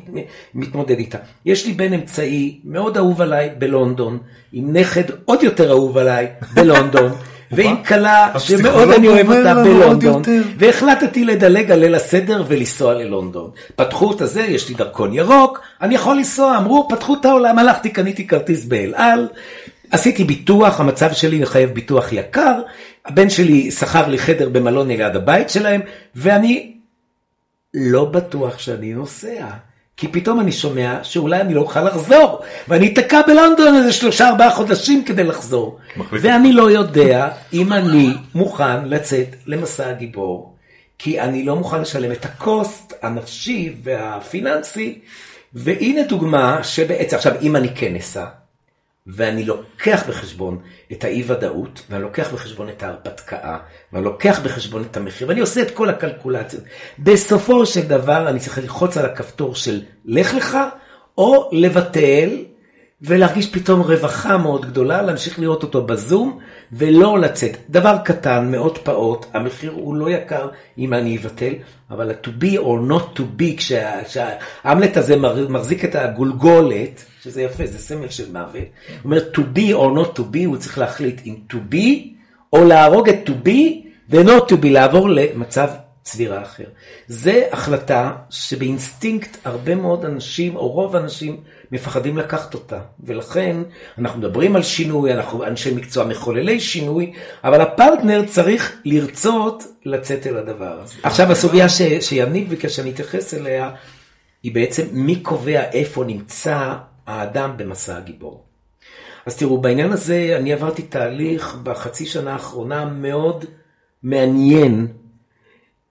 מתמודד 0.54 0.98
איתה. 0.98 1.18
יש 1.44 1.66
לי 1.66 1.72
בן 1.72 1.92
אמצעי, 1.92 2.60
מאוד 2.64 2.96
אהוב 2.96 3.20
עליי 3.20 3.50
בלונדון, 3.58 4.18
עם 4.52 4.76
נכד 4.76 5.04
עוד 5.24 5.42
יותר 5.42 5.70
אהוב 5.70 5.98
עליי 5.98 6.26
בלונדון. 6.54 7.12
ועם 7.52 7.84
כלה 7.84 8.32
שמאוד 8.38 8.90
אני 8.90 9.08
אוהב 9.08 9.30
אותה 9.30 9.54
בלונדון. 9.54 10.22
והחלטתי 10.58 11.24
לדלג 11.24 11.70
על 11.70 11.78
ליל 11.78 11.94
הסדר 11.94 12.44
ולנסוע 12.48 12.94
ללונדון. 12.94 13.50
פתחו 13.76 14.12
את 14.12 14.20
הזה, 14.20 14.40
יש 14.40 14.68
לי 14.68 14.74
דרכון 14.74 15.14
ירוק, 15.14 15.60
אני 15.82 15.94
יכול 15.94 16.16
לנסוע, 16.16 16.56
אמרו, 16.58 16.88
פתחו 16.88 17.16
את 17.20 17.24
העולם, 17.24 17.58
הלכתי, 17.58 17.90
קניתי 17.90 18.26
כרטיס 18.26 18.64
באל 18.64 18.94
על, 18.96 19.28
עשיתי 19.90 20.24
ביטוח, 20.24 20.80
המצב 20.80 21.12
שלי 21.12 21.38
מחייב 21.38 21.70
ביטוח 21.70 22.12
יקר, 22.12 22.60
הבן 23.06 23.30
שלי 23.30 23.70
שכר 23.70 24.08
לי 24.08 24.18
חדר 24.18 24.48
במלון 24.48 24.88
ליד 24.88 25.16
הבית 25.16 25.50
שלהם, 25.50 25.80
ואני 26.14 26.72
לא 27.74 28.04
בטוח 28.04 28.58
שאני 28.58 28.94
נוסע. 28.94 29.46
כי 30.02 30.08
פתאום 30.08 30.40
אני 30.40 30.52
שומע 30.52 30.98
שאולי 31.02 31.40
אני 31.40 31.54
לא 31.54 31.60
אוכל 31.60 31.84
לחזור, 31.84 32.40
ואני 32.68 32.92
אתקע 32.92 33.20
בלונדון 33.26 33.76
איזה 33.76 33.92
שלושה 33.92 34.28
ארבעה 34.28 34.50
חודשים 34.50 35.04
כדי 35.04 35.24
לחזור. 35.24 35.78
ואני 36.12 36.52
לא 36.52 36.70
יודע 36.70 37.28
אם 37.52 37.72
אני 37.72 38.14
מוכן 38.34 38.88
לצאת 38.88 39.36
למסע 39.46 39.88
הגיבור, 39.88 40.54
כי 40.98 41.20
אני 41.20 41.44
לא 41.44 41.56
מוכן 41.56 41.80
לשלם 41.80 42.12
את 42.12 42.24
הקוסט 42.24 42.92
הנפשי 43.02 43.74
והפיננסי, 43.82 44.98
והנה 45.54 46.02
דוגמה 46.02 46.64
שבעצם, 46.64 47.16
עכשיו 47.16 47.32
אם 47.42 47.56
אני 47.56 47.68
כן 47.74 47.96
אסע, 47.96 48.24
ואני 49.06 49.44
לוקח 49.44 50.02
בחשבון 50.08 50.58
את 50.92 51.04
האי 51.04 51.24
ודאות, 51.26 51.82
ואני 51.90 52.02
לוקח 52.02 52.32
בחשבון 52.32 52.68
את 52.68 52.82
ההרפתקה, 52.82 53.58
ואני 53.92 54.04
לוקח 54.04 54.40
בחשבון 54.44 54.82
את 54.90 54.96
המחיר, 54.96 55.28
ואני 55.28 55.40
עושה 55.40 55.62
את 55.62 55.70
כל 55.70 55.88
הקלקולציות. 55.88 56.64
בסופו 56.98 57.66
של 57.66 57.88
דבר 57.88 58.28
אני 58.28 58.40
צריך 58.40 58.58
ללחוץ 58.58 58.96
על 58.96 59.06
הכפתור 59.06 59.54
של 59.54 59.82
לך 60.04 60.34
לך, 60.34 60.58
או 61.18 61.50
לבטל, 61.52 62.44
ולהרגיש 63.04 63.50
פתאום 63.50 63.80
רווחה 63.80 64.38
מאוד 64.38 64.66
גדולה, 64.66 65.02
להמשיך 65.02 65.38
לראות 65.38 65.62
אותו 65.62 65.82
בזום, 65.86 66.38
ולא 66.72 67.18
לצאת. 67.18 67.56
דבר 67.70 67.96
קטן, 68.04 68.48
מאוד 68.50 68.78
פעוט, 68.78 69.26
המחיר 69.34 69.72
הוא 69.72 69.96
לא 69.96 70.10
יקר 70.10 70.48
אם 70.78 70.94
אני 70.94 71.16
אבטל, 71.18 71.52
אבל 71.90 72.10
ה-to 72.10 72.42
be 72.42 72.58
or 72.58 72.90
not 72.92 73.18
to 73.18 73.22
be, 73.40 73.56
כשה- 73.56 74.04
כשהאמלט 74.04 74.96
הזה 74.96 75.16
מחזיק 75.48 75.84
את 75.84 75.94
הגולגולת, 75.94 77.04
שזה 77.22 77.42
יפה, 77.42 77.66
זה 77.66 77.78
סמל 77.78 78.08
של 78.08 78.32
מוות, 78.32 78.54
הוא 78.54 78.64
אומר 79.04 79.18
to 79.34 79.38
be 79.38 79.72
or 79.72 79.98
not 79.98 80.18
to 80.18 80.22
be, 80.34 80.46
הוא 80.46 80.56
צריך 80.56 80.78
להחליט 80.78 81.20
אם 81.26 81.34
to 81.52 81.56
be, 81.72 82.08
או 82.52 82.64
להרוג 82.64 83.08
את 83.08 83.18
to 83.28 83.48
be, 83.48 83.58
ו-not 84.10 84.48
to 84.50 84.54
be, 84.62 84.68
לעבור 84.68 85.10
למצב 85.10 85.68
צבירה 86.02 86.42
אחר. 86.42 86.64
זה 87.06 87.42
החלטה 87.52 88.12
שבאינסטינקט 88.30 89.36
הרבה 89.44 89.74
מאוד 89.74 90.04
אנשים, 90.04 90.56
או 90.56 90.68
רוב 90.68 90.96
האנשים, 90.96 91.36
מפחדים 91.72 92.18
לקחת 92.18 92.54
אותה. 92.54 92.78
ולכן 93.04 93.56
אנחנו 93.98 94.18
מדברים 94.18 94.56
על 94.56 94.62
שינוי, 94.62 95.12
אנחנו 95.12 95.44
אנשי 95.44 95.74
מקצוע 95.74 96.04
מחוללי 96.04 96.60
שינוי, 96.60 97.12
אבל 97.44 97.60
הפרטנר 97.60 98.24
צריך 98.26 98.76
לרצות 98.84 99.64
לצאת 99.84 100.26
אל 100.26 100.36
הדבר 100.36 100.80
הזה. 100.80 100.94
עכשיו 101.02 101.32
הסוגיה 101.32 101.68
ש, 101.68 101.82
שיניב 102.00 102.48
ביקש 102.50 102.76
שאני 102.76 102.90
אתייחס 102.90 103.34
אליה, 103.34 103.70
היא 104.42 104.54
בעצם 104.54 104.86
מי 104.92 105.16
קובע 105.16 105.70
איפה 105.70 106.04
נמצא 106.04 106.74
האדם 107.06 107.54
במסע 107.56 107.96
הגיבור. 107.96 108.44
אז 109.26 109.36
תראו, 109.36 109.60
בעניין 109.60 109.92
הזה 109.92 110.34
אני 110.38 110.52
עברתי 110.52 110.82
תהליך 110.82 111.56
בחצי 111.62 112.06
שנה 112.06 112.32
האחרונה 112.32 112.84
מאוד 112.84 113.44
מעניין. 114.02 114.86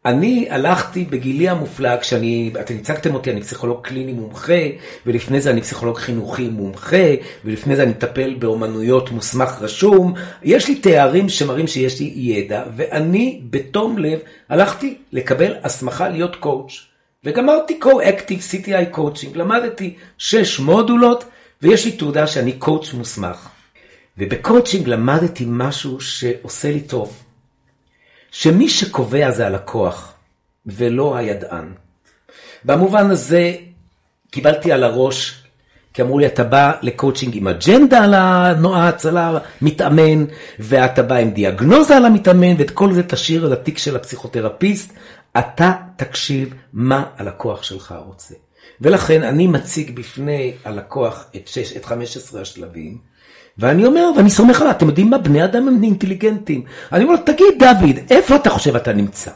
אני 0.06 0.47
הלכתי 0.49 1.06
בגילי 1.06 1.49
המופלג, 1.49 1.99
כשאני, 1.99 2.52
אתם 2.60 2.76
הצגתם 2.76 3.14
אותי, 3.14 3.32
אני 3.32 3.41
פסיכולוג 3.41 3.82
קליני 3.82 4.14
מומחה, 4.14 4.62
ולפני 5.06 5.41
זה 5.41 5.49
אני 5.52 5.62
פסיכולוג 5.62 5.97
חינוכי 5.97 6.49
מומחה, 6.49 7.06
ולפני 7.45 7.76
זה 7.76 7.84
אני 7.84 7.91
מטפל 7.91 8.34
באומנויות 8.34 9.12
מוסמך 9.12 9.58
רשום. 9.62 10.14
יש 10.43 10.68
לי 10.68 10.76
תארים 10.76 11.30
שמראים 11.30 11.68
שיש 11.68 11.99
לי 11.99 12.14
ידע, 12.16 12.64
ואני 12.76 13.41
בתום 13.49 13.97
לב 13.97 14.20
הלכתי 14.49 14.97
לקבל 15.12 15.56
הסמכה 15.64 16.10
להיות 16.10 16.36
coach. 16.36 16.88
וגמרתי 17.24 17.80
co-active 17.84 18.66
CTI 18.66 18.95
coaching, 18.95 19.36
למדתי 19.38 19.95
שש 20.18 20.60
מודולות, 20.60 21.24
ויש 21.62 21.86
לי 21.86 21.91
תעודה 21.91 22.28
שאני 22.28 22.52
coach 22.52 22.94
מוסמך. 22.93 23.49
ובקואוצ'ינג 24.18 24.88
למדתי 24.88 25.45
משהו 25.47 26.02
שעושה 26.02 26.72
לי 26.72 26.82
טוב. 26.82 27.24
שמי 28.32 28.70
שקובע 28.70 29.32
זה 29.32 29.48
הלקוח, 29.48 30.14
ולא 30.66 31.16
הידען. 31.16 31.74
במובן 32.66 33.12
הזה 33.12 33.54
קיבלתי 34.32 34.72
על 34.72 34.84
הראש, 34.84 35.44
כי 35.94 36.02
אמרו 36.02 36.20
לי, 36.20 36.26
אתה 36.26 36.44
בא 36.44 36.72
לקואוצ'ינג 36.82 37.38
עם 37.38 37.48
אג'נדה 37.48 38.04
על 38.04 38.14
הנועץ, 38.14 39.06
על 39.06 39.18
המתאמן, 39.18 40.26
ואתה 40.60 41.04
בא 41.04 41.16
עם 41.16 41.32
דיאגנוזה 41.32 41.98
על 41.98 42.06
המתאמן, 42.06 42.56
ואת 42.58 42.72
כל 42.72 42.94
זה 42.94 43.04
תשאיר 43.04 43.46
על 43.46 43.54
התיק 43.54 43.78
של 43.78 43.96
הפסיכותרפיסט, 43.96 44.94
אתה 45.40 45.72
תקשיב 45.96 46.54
מה 46.74 47.04
הלקוח 47.18 47.64
שלך 47.64 47.96
רוצה. 48.06 48.36
ולכן 48.82 49.24
אני 49.24 49.48
מציג 49.48 49.96
בפני 49.96 50.54
הלקוח 50.66 51.26
את, 51.36 51.48
6, 51.48 51.78
את 51.78 51.86
15 51.86 52.42
השלבים, 52.42 52.98
ואני 53.58 53.86
אומר, 53.86 54.12
ואני 54.18 54.30
סומך 54.30 54.62
עליו, 54.62 54.72
אתם 54.72 54.88
יודעים 54.88 55.10
מה? 55.10 55.18
בני 55.18 55.43
אדם 55.43 55.68
הם 55.68 55.84
אינטליגנטים. 55.84 56.64
אני 56.91 57.04
אומר 57.04 57.16
לו, 57.16 57.22
תגיד, 57.26 57.47
דוד, 57.60 57.95
איפה 58.10 58.36
אתה 58.36 58.49
חושב 58.49 58.76
אתה 58.76 58.93
נמצא? 58.93 59.32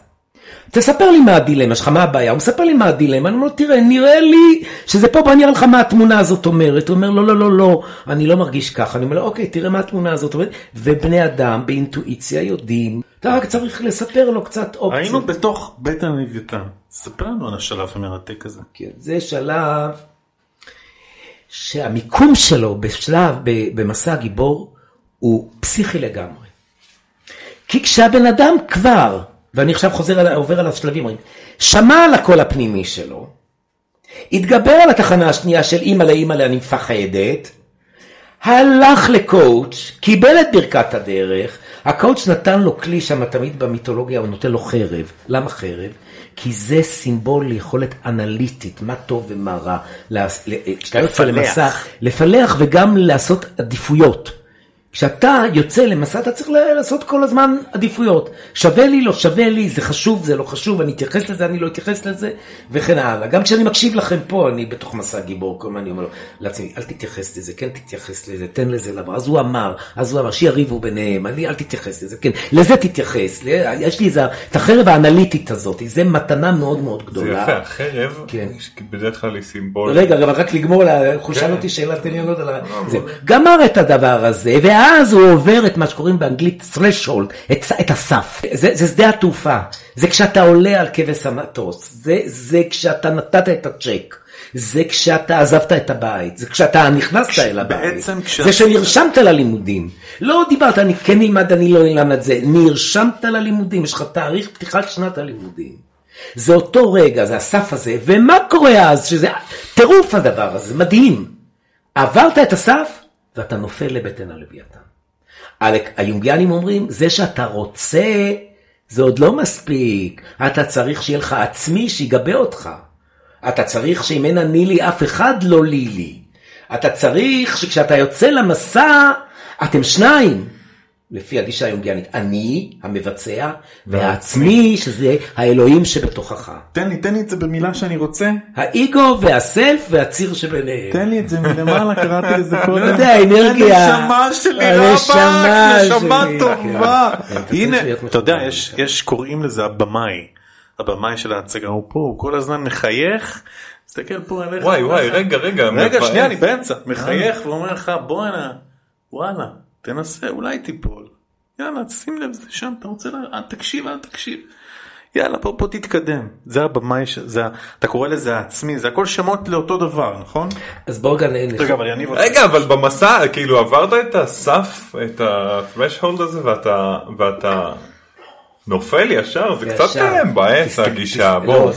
תספר 0.72 1.12
לי 1.12 1.20
מה 1.20 1.36
הדילמה 1.36 1.76
שלך, 1.76 1.88
מה 1.88 2.04
הבעיה? 2.04 2.32
הוא 2.32 2.38
מספר 2.38 2.64
לי 2.64 2.74
מה 2.74 2.86
הדילמה, 2.86 3.30
אני 3.30 3.36
אומר 3.36 3.48
לו, 3.48 3.54
תראה, 3.54 3.82
נראה 3.82 4.20
לי 4.20 4.64
שזה 4.86 5.08
פה, 5.08 5.20
אראה 5.20 5.52
לך 5.52 5.64
מה 5.64 5.82
התמונה 5.82 6.20
הזאת 6.20 6.46
אומרת. 6.46 6.90
הוא 6.90 6.96
אומר, 6.96 7.10
לא, 7.10 7.26
לא, 7.28 7.36
לא, 7.36 7.52
לא, 7.52 7.82
אני 8.08 8.28
לא 8.28 8.36
מרגיש 8.36 8.70
ככה. 8.70 8.98
אני 8.98 9.06
אומר 9.06 9.16
לו, 9.16 9.22
אוקיי, 9.22 9.48
תראה 9.48 9.70
מה 9.70 9.80
התמונה 9.80 10.12
הזאת 10.12 10.34
אומרת. 10.34 10.50
ובני 10.76 11.26
אדם 11.26 11.64
באינטואיציה 11.66 12.42
יודעים, 12.42 13.02
אתה 13.20 13.36
רק 13.36 13.46
צריך 13.46 13.82
לספר 13.82 14.30
לו 14.30 14.44
קצת 14.44 14.76
אופציות. 14.76 14.94
היינו 14.94 15.22
בתוך 15.22 15.76
בית 15.78 16.04
הלוויתן, 16.04 16.64
ספר 16.92 17.26
לנו 17.26 17.48
על 17.48 17.54
השלב 17.54 17.90
המרתק 17.96 18.46
הזה. 18.46 18.62
כן, 18.74 18.90
זה 18.98 19.22
שלב 19.22 19.92
שהמיקום 21.58 22.36
שלו 22.36 22.82
בשלב, 22.82 23.36
במסע 23.76 24.14
הגיבור, 24.14 24.74
הוא 25.20 25.52
פסיכי 25.60 26.00
לגמרי. 26.00 26.48
כי 27.68 27.84
כשהבן 27.84 28.26
אדם 28.26 28.56
כבר, 28.68 29.22
ואני 29.54 29.72
עכשיו 29.72 29.92
חוזר, 29.92 30.20
על, 30.20 30.34
עובר 30.34 30.60
על 30.60 30.68
השלבים, 30.68 31.08
שמע 31.60 31.96
על 31.96 32.14
הקול 32.14 32.40
הפנימי 32.40 32.84
שלו, 32.84 33.28
התגבר 34.32 34.72
על 34.72 34.90
התחנה 34.90 35.30
השנייה 35.30 35.64
של 35.64 35.82
אימא 35.82 36.04
לאימא 36.04 36.34
אני 36.34 36.56
מפחדת, 36.56 37.52
הלך 38.44 39.10
לקואוץ', 39.10 39.92
קיבל 40.00 40.42
את 40.42 40.48
ברכת 40.54 40.94
הדרך, 40.94 41.58
הקואוץ' 41.86 42.28
נתן 42.28 42.62
לו 42.62 42.78
כלי 42.78 43.02
שם 43.02 43.26
תמיד 43.26 43.60
במיתולוגיה, 43.60 44.20
הוא 44.20 44.28
נותן 44.28 44.52
לו 44.52 44.60
חרב. 44.60 45.12
למה 45.28 45.50
חרב? 45.50 45.92
כי 46.36 46.54
זה 46.54 46.84
סימבול 46.84 47.46
ליכולת 47.46 47.96
אנליטית, 48.06 48.82
מה 48.82 48.96
טוב 48.96 49.26
ומה 49.30 49.58
רע. 49.58 49.78
כשאתה 50.80 51.00
יוצא 51.00 51.24
למסע, 51.24 51.70
לפלח 52.02 52.56
וגם 52.60 52.98
לעשות 52.98 53.46
עדיפויות. 53.58 54.45
כשאתה 54.96 55.44
יוצא 55.54 55.86
למסע 55.86 56.20
אתה 56.20 56.32
צריך 56.32 56.50
לעשות 56.76 57.04
כל 57.04 57.24
הזמן 57.24 57.56
עדיפויות. 57.72 58.30
שווה 58.54 58.88
לי, 58.88 59.02
לא 59.02 59.14
שווה 59.14 59.50
לי, 59.50 59.70
זה 59.70 59.82
חשוב, 59.82 60.26
זה 60.26 60.36
לא 60.36 60.44
חשוב, 60.44 60.82
אני 60.82 60.92
אתייחס 60.92 61.30
לזה, 61.30 61.46
אני 61.46 61.60
לא 61.60 61.68
אתייחס 61.68 62.06
לזה, 62.06 62.32
וכן 62.72 62.98
הלאה. 62.98 63.28
גם 63.28 63.44
כשאני 63.44 63.64
מקשיב 63.64 63.96
לכם 63.96 64.18
פה, 64.28 64.50
אני 64.50 64.66
בתוך 64.66 64.96
מסע 64.96 65.20
גיבור, 65.20 65.60
כל 65.60 65.68
הזמן 65.68 65.80
אני 65.80 65.92
אומר 65.92 66.08
לעצמי, 66.40 66.72
אל 66.78 66.84
תתייחס 66.84 67.38
לזה, 67.38 67.54
כן 67.54 67.70
תתייחס 67.70 68.28
לזה, 68.28 68.48
תן 68.54 68.70
לזה 68.70 68.94
לבוא. 68.94 69.16
אז 69.16 69.28
הוא 69.28 69.40
אמר, 69.40 69.76
אז 69.96 70.12
הוא 70.12 70.22
אמר, 70.22 70.32
שיריבו 70.32 70.80
ביניהם, 70.80 71.28
אני, 71.28 71.48
אל 71.48 71.54
תתייחס 71.54 72.04
לזה, 72.04 72.18
כן, 72.18 72.32
לזה 72.52 72.78
תתייחס. 72.78 73.44
יש 73.80 74.00
לי 74.00 74.06
איזה, 74.06 74.26
את 74.26 74.56
החרב 74.56 74.90
האנליטית 74.90 75.52
הזאת, 75.52 75.82
זה 75.86 76.04
מתנה 76.04 76.52
מאוד 76.52 76.80
מאוד 76.80 77.06
גדולה. 77.06 77.46
זה 77.46 77.52
יפה, 77.52 77.58
החרב, 77.58 78.24
כן. 78.28 78.48
בדרך 78.90 79.22
כלל 79.22 79.36
היא 79.36 79.44
סימבול. 79.44 79.92
רגע, 79.92 80.16
רק 80.16 80.54
לגמור, 80.54 80.84
הוא 81.22 81.34
שאל 81.34 81.48
כן. 81.48 81.52
אותי 81.52 81.70
שאלה, 81.70 81.96
תן 81.96 82.10
לי 82.10 82.18
לענות 82.18 82.40
על 82.40 82.48
זה. 82.88 82.98
גמר 83.26 83.66
את 83.66 83.78
הדבר 83.78 84.26
הזה, 84.26 84.60
ואז 84.64 84.85
הוא 85.12 85.32
עובר 85.32 85.66
את 85.66 85.78
מה 85.78 85.88
שקוראים 85.88 86.20
באנגלית 86.20 86.64
threshold, 86.76 87.52
את, 87.52 87.66
את 87.80 87.92
הסף. 87.92 88.42
זה, 88.54 88.70
זה 88.74 88.88
שדה 88.88 89.10
התעופה, 89.10 89.60
זה 89.96 90.08
כשאתה 90.08 90.42
עולה 90.42 90.82
על 90.82 90.88
כבש 90.94 91.26
המטוס, 91.26 91.90
זה, 92.04 92.20
זה 92.26 92.62
כשאתה 92.70 93.10
נתת 93.10 93.50
את 93.50 93.66
הצ'ק. 93.66 94.16
זה 94.54 94.84
כשאתה 94.90 95.40
עזבת 95.40 95.72
את 95.72 95.90
הבית, 95.90 96.38
זה 96.38 96.46
כשאתה 96.46 96.90
נכנסת 96.90 97.40
אל 97.40 97.60
הבית, 97.60 98.06
כש... 98.26 98.42
זה 98.42 98.54
שנרשמת 98.54 99.18
ללימודים. 99.18 99.90
לא 100.22 100.44
דיברת, 100.50 100.80
אני 100.80 100.96
כן 100.96 101.22
אלמד, 101.22 101.52
אני 101.52 101.72
לא 101.72 101.82
אלמד 101.82 102.22
זה, 102.22 102.40
נרשמת 102.44 103.24
ללימודים, 103.24 103.84
יש 103.84 103.94
לך 103.94 104.04
תאריך 104.12 104.50
פתיחת 104.50 104.90
שנת 104.90 105.18
הלימודים. 105.18 105.76
זה 106.36 106.54
אותו 106.54 106.94
רגע, 106.94 107.26
זה 107.26 107.36
הסף 107.36 107.74
הזה, 107.74 107.98
ומה 108.06 108.38
קורה 108.50 108.92
אז, 108.92 109.06
שזה 109.06 109.30
טירוף 109.74 110.16
הדבר 110.16 110.56
הזה, 110.56 110.76
מדהים. 110.76 111.26
עברת 111.96 112.38
את 112.38 112.54
הסף, 112.54 112.90
ואתה 113.38 113.58
נופל 113.58 113.88
לבטן 113.88 114.32
הלוויתן. 114.32 114.80
היונגיאנים 115.98 116.52
אומרים, 116.52 116.86
זה 116.90 117.10
שאתה 117.10 117.46
רוצה, 117.46 118.34
זה 118.90 119.02
עוד 119.02 119.20
לא 119.20 119.36
מספיק. 119.36 120.22
אתה 120.48 120.64
צריך 120.66 121.04
שיהיה 121.04 121.20
לך 121.20 121.34
עצמי 121.34 121.90
שיגבה 121.90 122.34
אותך. 122.34 122.70
אתה 123.48 123.64
צריך 123.64 124.04
שאם 124.04 124.26
אין 124.26 124.38
אני 124.38 124.66
לי, 124.66 124.82
אף 124.82 125.04
אחד 125.04 125.34
לא 125.44 125.66
לי 125.66 125.86
לי. 125.86 126.20
אתה 126.74 126.90
צריך 126.90 127.58
שכשאתה 127.58 127.98
יוצא 127.98 128.28
למסע, 128.28 129.12
אתם 129.64 129.84
שניים. 129.84 130.48
לפי 131.12 131.40
הגישה 131.40 131.66
היונגיאנית, 131.66 132.08
אני 132.14 132.72
המבצע, 132.84 133.52
והעצמי 133.88 134.78
שזה 134.78 135.16
האלוהים 135.36 135.86
שבתוכך. 135.86 136.52
תן 136.72 136.90
לי, 136.90 136.98
תן 136.98 137.14
לי 137.14 137.22
את 137.22 137.30
זה 137.30 137.36
במילה 137.36 137.74
שאני 137.74 137.98
רוצה. 137.98 138.32
האיגו 138.56 139.18
והסלף 139.22 139.88
והציר 139.90 140.34
שביניהם. 140.34 140.92
תן 140.92 141.10
לי 141.10 141.20
את 141.20 141.30
זה 141.30 141.40
מלמעלה, 141.40 141.96
קראתי 142.04 142.42
לזה 142.42 142.58
קודם. 142.66 142.78
לא 142.78 142.86
יודע, 142.86 143.24
אנרגיה. 143.24 143.96
הנשמה 143.96 144.30
שלי 144.34 144.78
רבה, 144.78 145.78
נשמה 145.98 146.26
טובה. 146.40 147.10
הנה, 147.52 147.78
אתה 148.06 148.18
יודע, 148.18 148.38
יש 148.78 149.02
קוראים 149.02 149.44
לזה 149.44 149.66
הבמאי. 149.66 150.28
הבמאי 150.80 151.18
של 151.18 151.34
ההצגה 151.34 151.68
הוא 151.68 151.84
פה, 151.88 152.00
הוא 152.00 152.20
כל 152.20 152.36
הזמן 152.36 152.64
מחייך. 152.64 153.44
תסתכל 153.86 154.22
פה 154.22 154.44
עליך. 154.44 154.64
וואי 154.64 154.84
וואי, 154.84 155.10
רגע, 155.10 155.38
רגע. 155.38 155.70
רגע, 155.70 156.02
שנייה, 156.02 156.26
אני 156.26 156.36
באמצע. 156.36 156.74
מחייך 156.86 157.46
ואומר 157.46 157.74
לך, 157.74 157.92
בואנה, 158.08 158.52
וואלה. 159.14 159.65
תנסה, 159.86 160.28
אולי 160.30 160.60
תיפול. 160.60 161.08
יאללה, 161.60 161.90
שים 161.90 162.22
לב, 162.22 162.34
זה 162.34 162.42
שם, 162.50 162.74
אתה 162.80 162.88
רוצה, 162.88 163.10
לה... 163.10 163.42
תקשיב, 163.50 163.88
אל 163.88 164.00
תקשיב. 164.00 164.40
יאללה, 165.16 165.38
פה, 165.38 165.56
פה 165.58 165.68
תתקדם. 165.68 166.28
זה 166.46 166.64
הבמאי, 166.64 167.04
זה, 167.26 167.44
אתה 167.80 167.88
קורא 167.88 168.08
לזה 168.08 168.36
העצמי, 168.36 168.80
זה 168.80 168.88
הכל 168.88 169.06
שמות 169.06 169.50
לאותו 169.50 169.78
דבר, 169.78 170.18
נכון? 170.22 170.50
אז 170.88 171.00
בואו 171.00 171.18
גם 171.18 171.32
נהנה. 171.32 171.54
רגע, 171.60 171.74
אבל 171.74 171.88
אני... 171.88 172.06
רגע, 172.06 172.46
אבל 172.46 172.62
במסע, 172.62 173.28
כאילו 173.34 173.60
עברת 173.60 173.94
את 173.94 174.16
הסף, 174.16 174.96
את 175.06 175.22
ה-threshold 175.22 176.22
הזה, 176.22 176.46
ואתה, 176.46 177.00
ואתה 177.18 177.74
נופל 178.68 179.12
ישר, 179.12 179.56
זה 179.60 179.66
קצת 179.66 180.02
מבאס 180.26 180.80
הגישה, 180.80 181.40
בואו, 181.40 181.72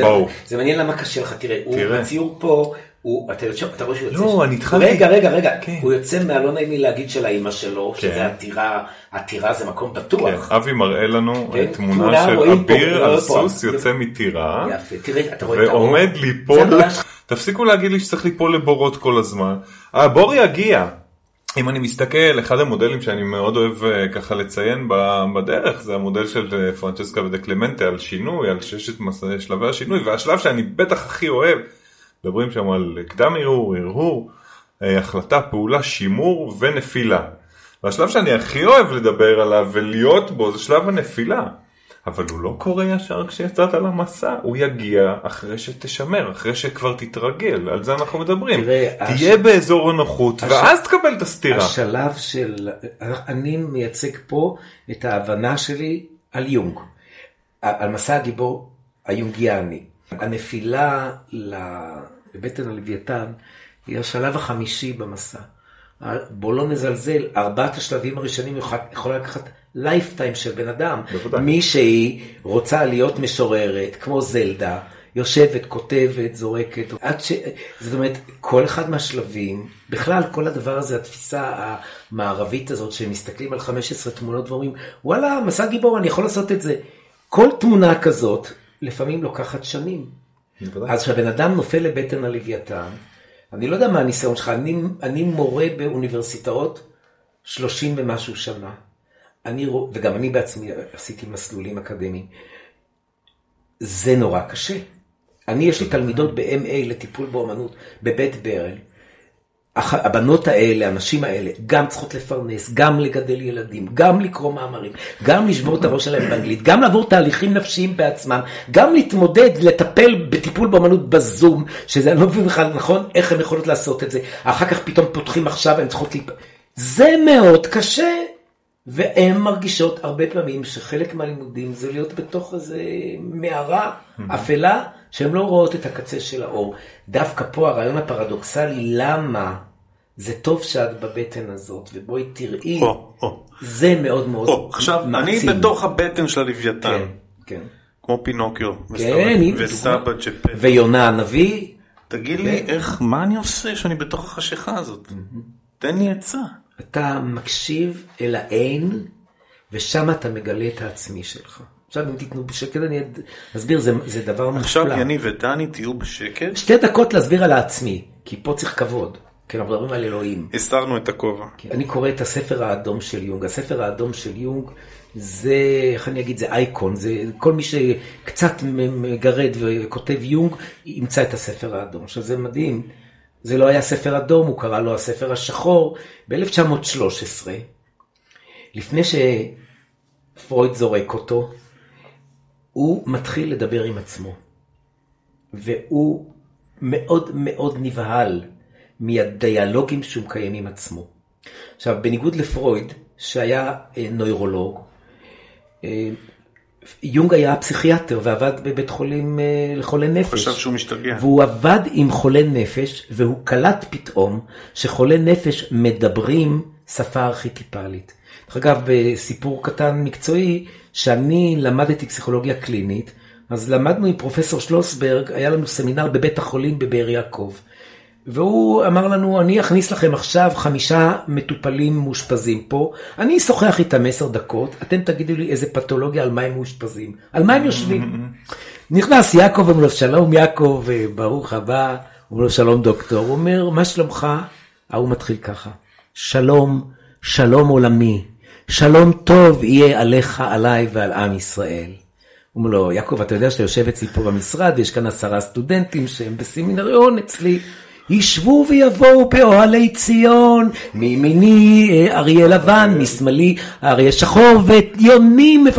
בואו. 0.00 0.28
זה 0.46 0.56
מעניין 0.56 0.78
למה 0.78 0.96
קשה 0.96 1.22
לך, 1.22 1.32
תראה, 1.32 1.60
הוא 1.64 1.78
בציור 1.92 2.36
פה. 2.40 2.74
הוא, 3.02 3.32
אתה, 3.32 3.46
יוצא, 3.46 3.66
אתה 3.76 3.84
רואה 3.84 3.96
שהוא 3.96 4.08
יוצא, 4.08 4.24
לא, 4.24 4.44
אני 4.44 4.54
התחלתי, 4.54 4.84
רגע, 4.84 5.08
רגע, 5.08 5.30
רגע, 5.30 5.50
כן. 5.60 5.78
הוא 5.82 5.92
יוצא 5.92 6.24
מהלא 6.24 6.52
נעים 6.52 6.70
לי 6.70 6.78
להגיד 6.78 7.10
של 7.10 7.26
האימא 7.26 7.50
שלו, 7.50 7.92
כן. 7.94 8.00
שזה 8.00 8.26
עטירה, 8.26 8.84
עתירה 9.10 9.52
זה 9.52 9.66
מקום 9.66 9.94
בטוח. 9.94 10.48
כן, 10.48 10.54
אבי 10.54 10.72
מראה 10.72 11.06
לנו 11.06 11.50
כן. 11.52 11.66
תמונה 11.72 12.24
של 12.24 12.50
אביר 12.50 13.04
על 13.04 13.20
סוס 13.20 13.64
יוצא 13.64 13.92
מטירה, 13.92 14.66
יפה, 14.74 14.96
תראה, 15.02 15.32
אתה 15.32 15.46
רואה 15.46 15.64
את 15.64 15.68
האור, 15.68 15.82
ועומד 15.82 16.10
ליפול, 16.16 16.80
תפסיקו 17.26 17.64
להגיד 17.64 17.92
לי 17.92 18.00
שצריך 18.00 18.24
ליפול 18.24 18.54
לבורות 18.54 18.96
כל 18.96 19.18
הזמן, 19.18 19.56
הבור 19.92 20.34
יגיע. 20.34 20.86
אם 21.56 21.68
אני 21.68 21.78
מסתכל, 21.78 22.38
אחד 22.40 22.58
המודלים 22.58 23.02
שאני 23.02 23.22
מאוד 23.22 23.56
אוהב 23.56 23.84
אה, 23.84 24.08
ככה 24.08 24.34
לציין 24.34 24.88
בדרך 25.34 25.82
זה 25.82 25.94
המודל 25.94 26.26
של 26.26 26.48
אה, 26.52 26.72
פרנצ'סקה 26.72 27.22
ודה 27.22 27.38
קלמנטה 27.38 27.84
על 27.84 27.98
שינוי, 27.98 28.50
על 28.50 28.60
ששת 28.60 28.92
שלבי 29.38 29.68
השינוי, 29.68 30.02
והשלב 30.02 30.38
שאני 30.38 30.62
בטח 30.62 31.06
הכי 31.06 31.28
אוהב 31.28 31.58
מדברים 32.26 32.50
שם 32.50 32.70
על 32.70 32.98
קדם 33.08 33.34
ערעור, 33.40 33.76
הרהור, 33.76 34.30
אה, 34.82 34.98
החלטה, 34.98 35.40
פעולה, 35.42 35.82
שימור 35.82 36.56
ונפילה. 36.58 37.20
והשלב 37.84 38.08
שאני 38.08 38.32
הכי 38.32 38.64
אוהב 38.64 38.92
לדבר 38.92 39.40
עליו 39.40 39.68
ולהיות 39.72 40.30
בו 40.30 40.52
זה 40.52 40.58
שלב 40.58 40.88
הנפילה. 40.88 41.46
אבל 42.06 42.24
הוא 42.30 42.40
לא 42.40 42.54
קורה 42.58 42.84
ישר 42.84 43.26
כשיצאת 43.26 43.74
למסע, 43.74 44.34
הוא 44.42 44.56
יגיע 44.56 45.14
אחרי 45.22 45.58
שתשמר, 45.58 46.30
אחרי 46.32 46.54
שכבר 46.54 46.94
תתרגל, 46.96 47.68
על 47.68 47.84
זה 47.84 47.94
אנחנו 47.94 48.18
מדברים. 48.18 48.60
תראה, 48.64 48.94
תהיה 49.06 49.34
הש- 49.34 49.40
באזור 49.40 49.90
הנוחות, 49.90 50.42
הש- 50.42 50.50
ואז 50.52 50.82
תקבל 50.82 51.14
את 51.16 51.22
הסתירה. 51.22 51.64
השלב 51.66 52.12
של, 52.16 52.68
אני 53.28 53.56
מייצג 53.56 54.10
פה 54.26 54.56
את 54.90 55.04
ההבנה 55.04 55.58
שלי 55.58 56.06
על 56.32 56.46
יונג, 56.52 56.78
על 57.62 57.88
מסע 57.90 58.16
הגיבור 58.16 58.70
היונגיאני. 59.06 59.82
הנפילה 60.10 61.10
ל- 61.32 61.54
לבטן 62.34 62.68
הלוויתן 62.70 63.32
היא 63.86 63.98
השלב 63.98 64.36
החמישי 64.36 64.92
במסע. 64.92 65.38
בוא 66.30 66.54
לא 66.54 66.68
נזלזל, 66.68 67.22
ארבעת 67.36 67.76
השלבים 67.76 68.18
הראשונים 68.18 68.56
יכול- 68.56 68.78
יכול 68.92 69.14
לקחת 69.14 69.48
lifetime 69.74 70.34
של 70.34 70.52
בן 70.52 70.68
אדם. 70.68 71.02
בוודאי. 71.12 71.40
מישהי 71.40 72.22
רוצה 72.42 72.84
להיות 72.84 73.18
משוררת, 73.18 73.96
כמו 74.00 74.20
זלדה, 74.22 74.78
יושבת, 75.14 75.66
כותבת, 75.66 76.34
זורקת, 76.34 76.84
עד 77.00 77.20
ש... 77.20 77.32
זאת 77.80 77.94
אומרת, 77.94 78.12
כל 78.40 78.64
אחד 78.64 78.90
מהשלבים, 78.90 79.66
בכלל 79.90 80.22
כל 80.32 80.46
הדבר 80.46 80.78
הזה, 80.78 80.96
התפיסה 80.96 81.52
המערבית 82.12 82.70
הזאת, 82.70 82.92
שמסתכלים 82.92 83.52
על 83.52 83.58
15 83.60 84.12
תמונות 84.12 84.50
ואומרים, 84.50 84.72
וואלה, 85.04 85.40
מסע 85.46 85.66
גיבור, 85.66 85.98
אני 85.98 86.06
יכול 86.06 86.24
לעשות 86.24 86.52
את 86.52 86.62
זה. 86.62 86.76
כל 87.28 87.48
תמונה 87.60 87.98
כזאת, 87.98 88.48
לפעמים 88.82 89.22
לוקחת 89.22 89.64
שנים. 89.64 90.21
אז 90.88 91.02
כשהבן 91.02 91.26
אדם 91.26 91.54
נופל 91.54 91.78
לבטן 91.78 92.24
הלוויתן, 92.24 92.88
אני 93.52 93.66
לא 93.66 93.74
יודע 93.74 93.88
מה 93.88 94.00
הניסיון 94.00 94.36
שלך, 94.36 94.48
אני, 94.48 94.82
אני 95.02 95.22
מורה 95.22 95.66
באוניברסיטאות 95.76 96.92
30 97.44 97.94
ומשהו 97.96 98.36
שנה. 98.36 98.74
אני, 99.46 99.66
וגם 99.92 100.14
אני 100.14 100.30
בעצמי 100.30 100.70
עשיתי 100.92 101.26
מסלולים 101.26 101.78
אקדמיים. 101.78 102.26
זה 103.80 104.16
נורא 104.16 104.40
קשה. 104.40 104.78
אני, 105.48 105.64
יש 105.64 105.80
לי 105.80 105.88
תלמידות 105.88 106.34
ב-MA 106.34 106.86
לטיפול 106.86 107.26
באומנות 107.26 107.76
בבית 108.02 108.42
ברל. 108.42 108.76
הבנות 109.76 110.48
האלה, 110.48 110.88
הנשים 110.88 111.24
האלה, 111.24 111.50
גם 111.66 111.86
צריכות 111.86 112.14
לפרנס, 112.14 112.70
גם 112.74 113.00
לגדל 113.00 113.42
ילדים, 113.42 113.88
גם 113.94 114.20
לקרוא 114.20 114.52
מאמרים, 114.52 114.92
גם 115.22 115.48
לשבור 115.48 115.76
את 115.76 115.84
הראש 115.84 116.04
שלהם 116.04 116.30
באנגלית, 116.30 116.62
גם 116.62 116.80
לעבור 116.80 117.08
תהליכים 117.08 117.54
נפשיים 117.54 117.96
בעצמם, 117.96 118.40
גם 118.70 118.92
להתמודד, 118.92 119.50
לטפל 119.60 120.26
בטיפול 120.28 120.68
באמנות 120.68 121.10
בזום, 121.10 121.64
שזה 121.86 122.12
אני 122.12 122.20
לא 122.20 122.26
מבין 122.26 122.44
בכלל 122.44 122.72
נכון? 122.74 123.08
איך 123.14 123.32
הן 123.32 123.40
יכולות 123.40 123.66
לעשות 123.66 124.02
את 124.02 124.10
זה, 124.10 124.18
אחר 124.44 124.66
כך 124.66 124.80
פתאום 124.84 125.06
פותחים 125.12 125.46
עכשיו, 125.46 125.80
הן 125.80 125.88
צריכות 125.88 126.14
להיפ... 126.14 126.26
זה 126.76 127.14
מאוד 127.24 127.66
קשה, 127.66 128.12
והן 128.86 129.36
מרגישות 129.36 130.04
הרבה 130.04 130.24
פעמים 130.32 130.64
שחלק 130.64 131.14
מהלימודים 131.14 131.74
זה 131.74 131.92
להיות 131.92 132.12
בתוך 132.12 132.54
איזה 132.54 132.82
מערה 133.20 133.92
אפלה, 134.28 134.84
שהן 135.10 135.32
לא 135.32 135.40
רואות 135.40 135.74
את 135.74 135.86
הקצה 135.86 136.20
של 136.20 136.42
האור. 136.42 136.74
דווקא 137.08 137.44
פה 137.52 137.68
הרעיון 137.68 137.96
הפרדוקסלי, 137.96 138.94
למה 138.96 139.58
זה 140.16 140.32
טוב 140.42 140.62
שאת 140.62 141.00
בבטן 141.00 141.50
הזאת, 141.50 141.90
ובואי 141.94 142.24
תראי, 142.32 142.80
או, 142.82 143.12
או, 143.22 143.44
זה 143.60 144.00
מאוד 144.02 144.28
מאוד 144.28 144.48
או, 144.48 144.68
עכשיו, 144.72 145.02
אני 145.02 145.10
מעצים. 145.10 145.58
בתוך 145.58 145.84
הבטן 145.84 146.28
של 146.28 146.40
הלוויתן, 146.40 146.78
כן, 146.82 147.06
כן. 147.46 147.60
כמו 148.02 148.20
פינוקיו, 148.24 148.72
כן, 148.96 149.54
וסבא. 149.56 150.12
ג'פט. 150.12 150.50
ויונה 150.56 151.08
הנביא, 151.08 151.68
תגיד 152.08 152.40
לי, 152.40 152.58
איך, 152.68 153.02
מה 153.02 153.22
אני 153.22 153.36
עושה 153.36 153.76
שאני 153.76 153.94
בתוך 153.94 154.24
החשיכה 154.24 154.78
הזאת? 154.78 155.12
תן 155.78 155.98
לי 155.98 156.10
עצה. 156.10 156.38
אתה 156.80 157.20
מקשיב 157.20 158.06
אל 158.20 158.34
האין, 158.34 159.06
ושם 159.72 160.10
אתה 160.10 160.28
מגלה 160.28 160.68
את 160.68 160.82
העצמי 160.82 161.24
שלך. 161.24 161.62
עכשיו 161.88 162.08
אם 162.08 162.16
תיתנו 162.16 162.44
בשקט 162.44 162.76
אני 162.76 163.00
אסביר, 163.56 163.80
זה, 163.80 163.92
זה 164.06 164.22
דבר 164.22 164.46
מופלא. 164.50 164.60
עכשיו 164.60 164.86
יניב 164.88 165.20
ודני 165.24 165.66
תהיו 165.66 165.94
בשקט, 165.94 166.56
שתי 166.56 166.76
דקות 166.76 167.14
להסביר 167.14 167.44
על 167.44 167.52
העצמי, 167.52 168.04
כי 168.24 168.40
פה 168.42 168.54
צריך 168.56 168.78
כבוד, 168.78 169.18
כי 169.48 169.58
אנחנו 169.58 169.72
מדברים 169.72 169.92
על 169.92 170.04
אלוהים. 170.04 170.48
הסרנו 170.54 170.96
את 170.96 171.08
הכובע. 171.08 171.46
אני 171.70 171.84
קורא 171.84 172.08
את 172.08 172.20
הספר 172.20 172.64
האדום 172.64 173.00
של 173.00 173.22
יונג. 173.22 173.44
הספר 173.44 173.82
האדום 173.82 174.12
של 174.12 174.36
יונג 174.36 174.70
זה, 175.14 175.54
איך 175.94 176.08
אני 176.08 176.20
אגיד, 176.20 176.38
זה 176.38 176.52
אייקון, 176.52 176.96
זה 176.96 177.24
כל 177.38 177.52
מי 177.52 177.62
שקצת 177.62 178.62
מגרד 178.92 179.50
וכותב 179.60 180.18
יונג, 180.20 180.52
ימצא 180.86 181.22
את 181.22 181.34
הספר 181.34 181.76
האדום. 181.76 182.04
עכשיו 182.04 182.22
זה 182.22 182.36
מדהים, 182.36 182.82
זה 183.42 183.58
לא 183.58 183.66
היה 183.66 183.82
ספר 183.82 184.16
אדום, 184.16 184.46
הוא 184.46 184.60
קרא 184.60 184.80
לו 184.80 184.94
הספר 184.94 185.32
השחור. 185.32 185.96
ב-1913, 186.28 187.48
לפני 188.74 189.02
שפרויד 189.04 190.74
זורק 190.74 191.14
אותו, 191.14 191.52
הוא 192.72 193.02
מתחיל 193.06 193.52
לדבר 193.52 193.82
עם 193.82 193.98
עצמו. 193.98 194.34
והוא 195.52 196.32
מאוד 196.82 197.30
מאוד 197.34 197.76
נבהל 197.80 198.44
מהדיאלוגים 199.00 200.02
שהוא 200.02 200.24
מקיים 200.24 200.54
עם 200.54 200.66
עצמו. 200.66 201.06
עכשיו, 201.76 201.98
בניגוד 202.02 202.34
לפרויד, 202.34 202.92
שהיה 203.18 203.74
אה, 203.96 204.08
נוירולוג, 204.10 204.80
אה, 205.84 206.10
יונג 207.02 207.34
היה 207.34 207.56
פסיכיאטר 207.56 208.20
ועבד 208.22 208.52
בבית 208.62 208.90
חולים 208.90 209.38
אה, 209.38 209.44
לחולי 209.76 210.08
נפש. 210.08 210.32
חשב 210.32 210.52
שהוא 210.52 210.72
משתגע. 210.72 211.16
והוא 211.20 211.42
עבד 211.42 211.80
עם 211.92 212.10
חולי 212.10 212.42
נפש, 212.42 213.06
והוא 213.10 213.36
קלט 213.44 213.84
פתאום 213.90 214.40
שחולי 214.74 215.18
נפש 215.18 215.68
מדברים 215.70 216.62
שפה 216.86 217.26
ארכיטיפלית. 217.26 218.12
דרך 218.46 218.56
אגב, 218.56 218.82
בסיפור 218.86 219.62
קטן 219.62 220.04
מקצועי, 220.04 220.66
שאני 220.92 221.56
למדתי 221.58 222.06
פסיכולוגיה 222.06 222.54
קלינית, 222.54 223.12
אז 223.50 223.70
למדנו 223.70 224.06
עם 224.06 224.16
פרופסור 224.16 224.60
שלוסברג, 224.60 225.32
היה 225.32 225.50
לנו 225.50 225.66
סמינר 225.66 226.08
בבית 226.08 226.38
החולים 226.38 226.78
בבאר 226.78 227.08
יעקב. 227.08 227.52
והוא 228.26 228.86
אמר 228.86 229.08
לנו, 229.08 229.40
אני 229.40 229.60
אכניס 229.60 229.90
לכם 229.90 230.14
עכשיו 230.14 230.50
חמישה 230.54 231.12
מטופלים 231.28 231.98
מאושפזים 231.98 232.62
פה, 232.68 232.92
אני 233.18 233.36
אשוחח 233.36 233.78
איתם 233.78 234.06
עשר 234.06 234.28
דקות, 234.28 234.76
אתם 234.82 235.00
תגידו 235.02 235.34
לי 235.36 235.50
איזה 235.50 235.66
פתולוגיה, 235.72 236.22
על 236.22 236.30
מה 236.30 236.42
הם 236.42 236.54
מאושפזים, 236.54 237.12
על 237.32 237.42
מה 237.42 237.54
הם 237.54 237.64
יושבים. 237.64 238.32
נכנס 238.90 239.34
יעקב, 239.34 239.68
אומר 239.68 239.82
לו, 239.82 239.90
שלום 239.90 240.32
יעקב, 240.32 240.84
ברוך 241.14 241.52
הבא, 241.52 241.96
אומר 242.30 242.42
לו, 242.42 242.50
שלום 242.50 242.82
דוקטור, 242.82 243.24
הוא 243.24 243.32
אומר, 243.32 243.70
מה 243.70 243.84
שלומך? 243.84 244.26
ההוא 244.90 245.08
מתחיל 245.08 245.36
ככה, 245.36 245.70
שלום, 246.14 246.90
שלום 247.22 247.68
עולמי, 247.68 248.24
שלום 248.68 249.12
טוב 249.12 249.64
יהיה 249.64 250.00
עליך, 250.00 250.40
עליי 250.40 250.88
ועל 250.92 251.12
עם 251.12 251.36
ישראל. 251.36 251.90
הוא 252.52 252.64
אומר 252.64 252.70
לו, 252.70 252.92
יעקב, 252.92 253.20
אתה 253.20 253.34
יודע 253.34 253.50
שאתה 253.50 253.62
יושב 253.62 253.88
אצלי 253.88 254.08
פה 254.08 254.22
במשרד, 254.22 254.78
יש 254.78 254.90
כאן 254.90 255.06
עשרה 255.06 255.40
סטודנטים 255.40 256.08
שהם 256.08 256.36
בסמינריון 256.36 257.18
אצלי. 257.18 257.58
ישבו 258.10 258.66
ויבואו 258.68 259.28
באוהלי 259.28 259.88
ציון, 259.88 260.70
מימיני 260.94 261.90
אה, 261.92 262.18
אריה 262.18 262.48
לבן, 262.48 262.94
משמאלי 262.98 263.56
אריה 263.84 264.12
שחור, 264.12 264.62
ויונים 264.66 265.64
מפ... 265.64 265.78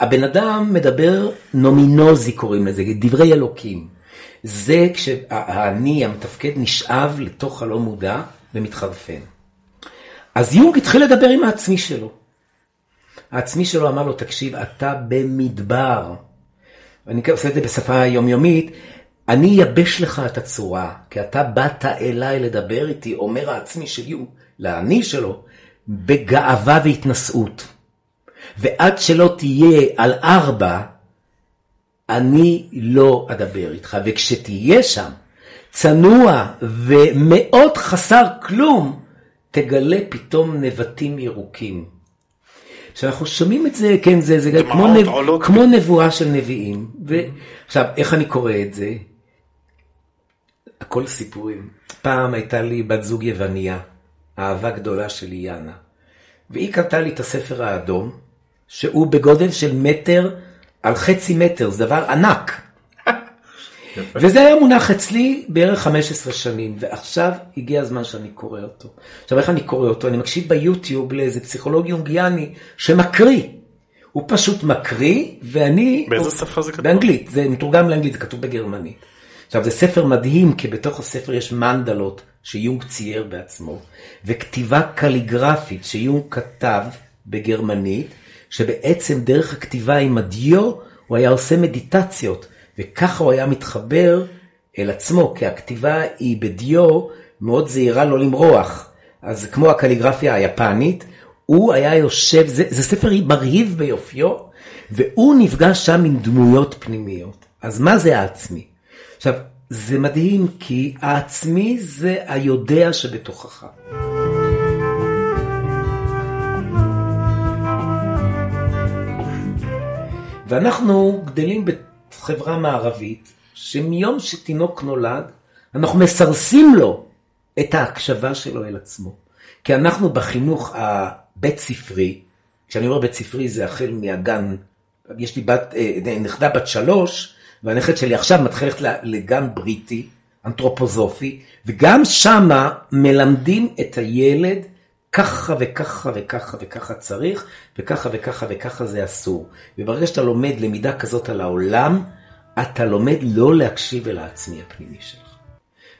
הבן 0.00 0.24
אדם 0.24 0.68
מדבר 0.72 1.30
נומינוזי 1.54 2.32
קוראים 2.32 2.66
לזה, 2.66 2.82
דברי 3.00 3.32
אלוקים. 3.32 3.88
זה 4.42 4.86
כשהאני 4.94 6.04
המתפקד 6.04 6.50
נשאב 6.56 7.20
לתוך 7.20 7.62
הלא 7.62 7.78
מודע 7.78 8.22
ומתחרפן. 8.54 9.20
אז 10.34 10.54
יונג 10.54 10.76
התחיל 10.76 11.04
לדבר 11.04 11.28
עם 11.28 11.44
העצמי 11.44 11.78
שלו. 11.78 12.10
העצמי 13.32 13.64
שלו 13.64 13.88
אמר 13.88 14.02
לו, 14.02 14.12
תקשיב, 14.12 14.54
אתה 14.54 14.94
במדבר. 15.08 16.14
אני 17.06 17.22
עושה 17.30 17.48
את 17.48 17.54
זה 17.54 17.60
בשפה 17.60 18.06
יומיומית, 18.06 18.70
אני 19.28 19.48
אייבש 19.48 20.00
לך 20.00 20.22
את 20.26 20.38
הצורה, 20.38 20.94
כי 21.10 21.20
אתה 21.20 21.42
באת 21.42 21.84
אליי 21.84 22.40
לדבר 22.40 22.88
איתי, 22.88 23.14
אומר 23.14 23.50
העצמי 23.50 23.86
של 23.86 24.08
יונג, 24.08 24.26
לאני 24.58 25.02
שלו, 25.02 25.42
בגאווה 25.88 26.80
והתנשאות. 26.84 27.66
ועד 28.58 28.98
שלא 28.98 29.34
תהיה 29.38 29.88
על 29.96 30.12
ארבע, 30.12 30.80
אני 32.08 32.66
לא 32.72 33.26
אדבר 33.30 33.72
איתך. 33.72 33.96
וכשתהיה 34.04 34.82
שם, 34.82 35.10
צנוע 35.70 36.46
ומאוד 36.62 37.76
חסר 37.76 38.24
כלום, 38.42 39.00
תגלה 39.50 39.98
פתאום 40.08 40.56
נבטים 40.56 41.18
ירוקים. 41.18 41.84
כשאנחנו 42.94 43.26
שומעים 43.26 43.66
את 43.66 43.74
זה, 43.74 43.96
כן, 44.02 44.20
זה, 44.20 44.40
זה 44.40 44.62
כמו, 44.62 44.86
נב. 44.86 45.06
כמו 45.42 45.66
נבואה 45.66 46.10
של 46.10 46.28
נביאים. 46.28 46.90
ועכשיו, 47.04 47.84
איך 47.96 48.14
אני 48.14 48.24
קורא 48.24 48.52
את 48.62 48.74
זה? 48.74 48.92
הכל 50.92 51.06
סיפורים. 51.06 51.68
פעם 52.02 52.34
הייתה 52.34 52.62
לי 52.62 52.82
בת 52.82 53.02
זוג 53.02 53.22
יווניה, 53.22 53.78
אהבה 54.38 54.70
גדולה 54.70 55.08
שלי, 55.08 55.36
יאנה. 55.36 55.72
והיא 56.50 56.72
קנתה 56.72 57.00
לי 57.00 57.10
את 57.10 57.20
הספר 57.20 57.62
האדום, 57.62 58.10
שהוא 58.68 59.06
בגודל 59.06 59.50
של 59.50 59.76
מטר 59.76 60.34
על 60.82 60.94
חצי 60.94 61.34
מטר, 61.34 61.70
זה 61.70 61.84
דבר 61.84 62.04
ענק. 62.08 62.60
וזה 64.20 64.40
היה 64.40 64.56
מונח 64.60 64.90
אצלי 64.90 65.44
בערך 65.48 65.78
15 65.78 66.32
שנים, 66.32 66.76
ועכשיו 66.80 67.32
הגיע 67.56 67.80
הזמן 67.80 68.04
שאני 68.04 68.28
קורא 68.28 68.60
אותו. 68.60 68.88
עכשיו 69.24 69.38
איך 69.38 69.50
אני 69.50 69.60
קורא 69.60 69.88
אותו? 69.88 70.08
אני 70.08 70.16
מקשיב 70.16 70.48
ביוטיוב 70.48 71.12
לאיזה 71.12 71.40
פסיכולוג 71.40 71.88
יונגיאני 71.88 72.54
שמקריא. 72.76 73.42
הוא 74.12 74.24
פשוט 74.28 74.62
מקריא, 74.62 75.28
ואני... 75.42 76.06
באיזה 76.08 76.30
שפה 76.30 76.62
זה 76.62 76.72
כתוב? 76.72 76.84
באנגלית, 76.84 77.30
זה 77.30 77.48
מתורגם 77.48 77.88
לאנגלית, 77.88 78.12
זה 78.12 78.18
כתוב 78.18 78.40
בגרמנית. 78.40 79.11
עכשיו, 79.52 79.64
זה 79.64 79.70
ספר 79.70 80.04
מדהים, 80.04 80.52
כי 80.52 80.68
בתוך 80.68 81.00
הספר 81.00 81.34
יש 81.34 81.52
מנדלות 81.52 82.22
שיונג 82.42 82.84
צייר 82.84 83.26
בעצמו, 83.28 83.78
וכתיבה 84.24 84.82
קליגרפית 84.94 85.84
שיונג 85.84 86.22
כתב 86.30 86.82
בגרמנית, 87.26 88.06
שבעצם 88.50 89.20
דרך 89.20 89.52
הכתיבה 89.52 89.96
עם 89.96 90.18
הדיו, 90.18 90.72
הוא 91.06 91.16
היה 91.16 91.30
עושה 91.30 91.56
מדיטציות, 91.56 92.46
וככה 92.78 93.24
הוא 93.24 93.32
היה 93.32 93.46
מתחבר 93.46 94.24
אל 94.78 94.90
עצמו, 94.90 95.34
כי 95.36 95.46
הכתיבה 95.46 96.02
היא 96.18 96.40
בדיו 96.40 97.06
מאוד 97.40 97.68
זהירה 97.68 98.04
לא 98.04 98.18
למרוח. 98.18 98.90
אז 99.22 99.46
כמו 99.46 99.70
הקליגרפיה 99.70 100.34
היפנית, 100.34 101.04
הוא 101.46 101.72
היה 101.72 101.94
יושב, 101.94 102.46
זה, 102.46 102.64
זה 102.68 102.82
ספר 102.82 103.10
מרהיב 103.26 103.74
ביופיו, 103.78 104.36
והוא 104.90 105.34
נפגש 105.38 105.86
שם 105.86 106.04
עם 106.04 106.16
דמויות 106.16 106.74
פנימיות. 106.78 107.44
אז 107.62 107.80
מה 107.80 107.98
זה 107.98 108.18
העצמי? 108.18 108.71
עכשיו, 109.22 109.34
זה 109.70 109.98
מדהים, 109.98 110.46
כי 110.60 110.94
העצמי 111.00 111.80
זה 111.80 112.18
היודע 112.26 112.92
שבתוכך. 112.92 113.66
ואנחנו 120.46 121.22
גדלים 121.24 121.64
בחברה 122.10 122.58
מערבית, 122.58 123.32
שמיום 123.54 124.20
שתינוק 124.20 124.82
נולד, 124.82 125.24
אנחנו 125.74 125.98
מסרסים 125.98 126.74
לו 126.74 127.04
את 127.60 127.74
ההקשבה 127.74 128.34
שלו 128.34 128.64
אל 128.64 128.76
עצמו. 128.76 129.16
כי 129.64 129.74
אנחנו 129.74 130.12
בחינוך 130.12 130.74
הבית 130.74 131.58
ספרי, 131.58 132.20
כשאני 132.68 132.86
אומר 132.86 132.98
בית 132.98 133.14
ספרי 133.14 133.48
זה 133.48 133.64
החל 133.64 133.90
מהגן, 133.92 134.56
יש 135.18 135.36
לי 135.36 135.42
בת, 135.42 135.74
אה, 135.74 136.18
נכדה 136.20 136.48
בת 136.48 136.66
שלוש, 136.66 137.36
והנכד 137.64 137.96
שלי 137.96 138.14
עכשיו 138.14 138.42
מתחיל 138.42 138.68
ללכת 138.68 138.98
לגן 139.02 139.48
בריטי, 139.54 140.06
אנתרופוזופי, 140.46 141.40
וגם 141.66 142.04
שמה 142.04 142.70
מלמדים 142.92 143.74
את 143.80 143.98
הילד 143.98 144.58
ככה 145.12 145.54
וככה 145.58 146.10
וככה 146.14 146.56
וככה 146.60 146.94
צריך, 146.94 147.46
וככה 147.78 148.08
וככה 148.12 148.46
וככה 148.48 148.86
זה 148.86 149.04
אסור. 149.04 149.48
וברגע 149.78 150.06
שאתה 150.06 150.22
לומד 150.22 150.60
למידה 150.60 150.92
כזאת 150.96 151.28
על 151.28 151.40
העולם, 151.40 152.02
אתה 152.62 152.84
לומד 152.84 153.18
לא 153.22 153.54
להקשיב 153.54 154.08
אל 154.08 154.18
העצמי 154.18 154.62
הפנימי 154.62 154.96
שלך. 155.00 155.32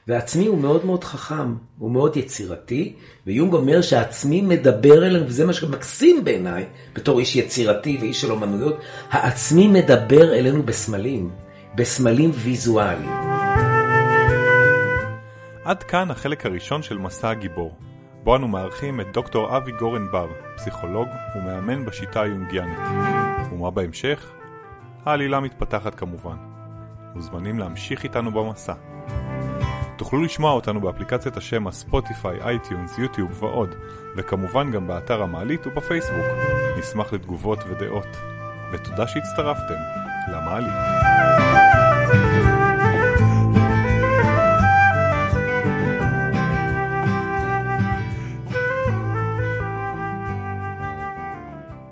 והעצמי 0.09 0.47
הוא 0.47 0.59
מאוד 0.59 0.85
מאוד 0.87 1.05
חכם, 1.05 1.55
הוא 1.79 1.91
מאוד 1.91 2.17
יצירתי, 2.17 2.95
ויונג 3.27 3.55
אומר 3.55 3.83
שהעצמי 3.83 4.41
מדבר 4.41 5.07
אלינו, 5.07 5.27
וזה 5.27 5.45
מה 5.45 5.53
שמקסים 5.53 6.25
בעיניי, 6.25 6.67
בתור 6.95 7.19
איש 7.19 7.37
יצירתי 7.37 7.99
ואיש 8.01 8.21
של 8.21 8.31
אומנויות, 8.31 8.79
העצמי 9.11 9.67
מדבר 9.69 10.35
אלינו 10.35 10.63
בסמלים, 10.63 11.31
בסמלים 11.75 12.31
ויזואליים. 12.35 13.11
עד 15.65 15.83
כאן 15.83 16.11
החלק 16.11 16.47
הראשון 16.47 16.83
של 16.83 16.99
מסע 16.99 17.31
הגיבור, 17.31 17.77
בו 18.25 18.37
אנו 18.37 18.49
מארחים 18.49 19.01
את 19.01 19.07
דוקטור 19.13 19.57
אבי 19.57 19.73
גורן 19.73 20.11
בר, 20.11 20.29
פסיכולוג 20.57 21.09
ומאמן 21.37 21.85
בשיטה 21.85 22.23
היונגיאנית. 22.23 22.79
ומה 23.53 23.71
בהמשך? 23.71 24.33
העלילה 25.05 25.41
מתפתחת 25.41 25.95
כמובן. 25.95 26.37
מוזמנים 27.15 27.59
להמשיך 27.59 28.05
איתנו 28.05 28.31
במסע. 28.31 28.75
תוכלו 29.97 30.23
לשמוע 30.23 30.53
אותנו 30.53 30.81
באפליקציית 30.81 31.37
ה 31.37 31.67
Spotify, 31.67 32.43
iTunes, 32.43 32.99
YouTube 32.99 33.43
ועוד, 33.43 33.75
וכמובן 34.17 34.71
גם 34.71 34.87
באתר 34.87 35.23
המעלית 35.23 35.67
ובפייסבוק. 35.67 36.27
נשמח 36.79 37.13
לתגובות 37.13 37.59
ודעות. 37.69 38.17
ותודה 38.73 39.07
שהצטרפתם 39.07 39.75
למעלית. 40.29 41.62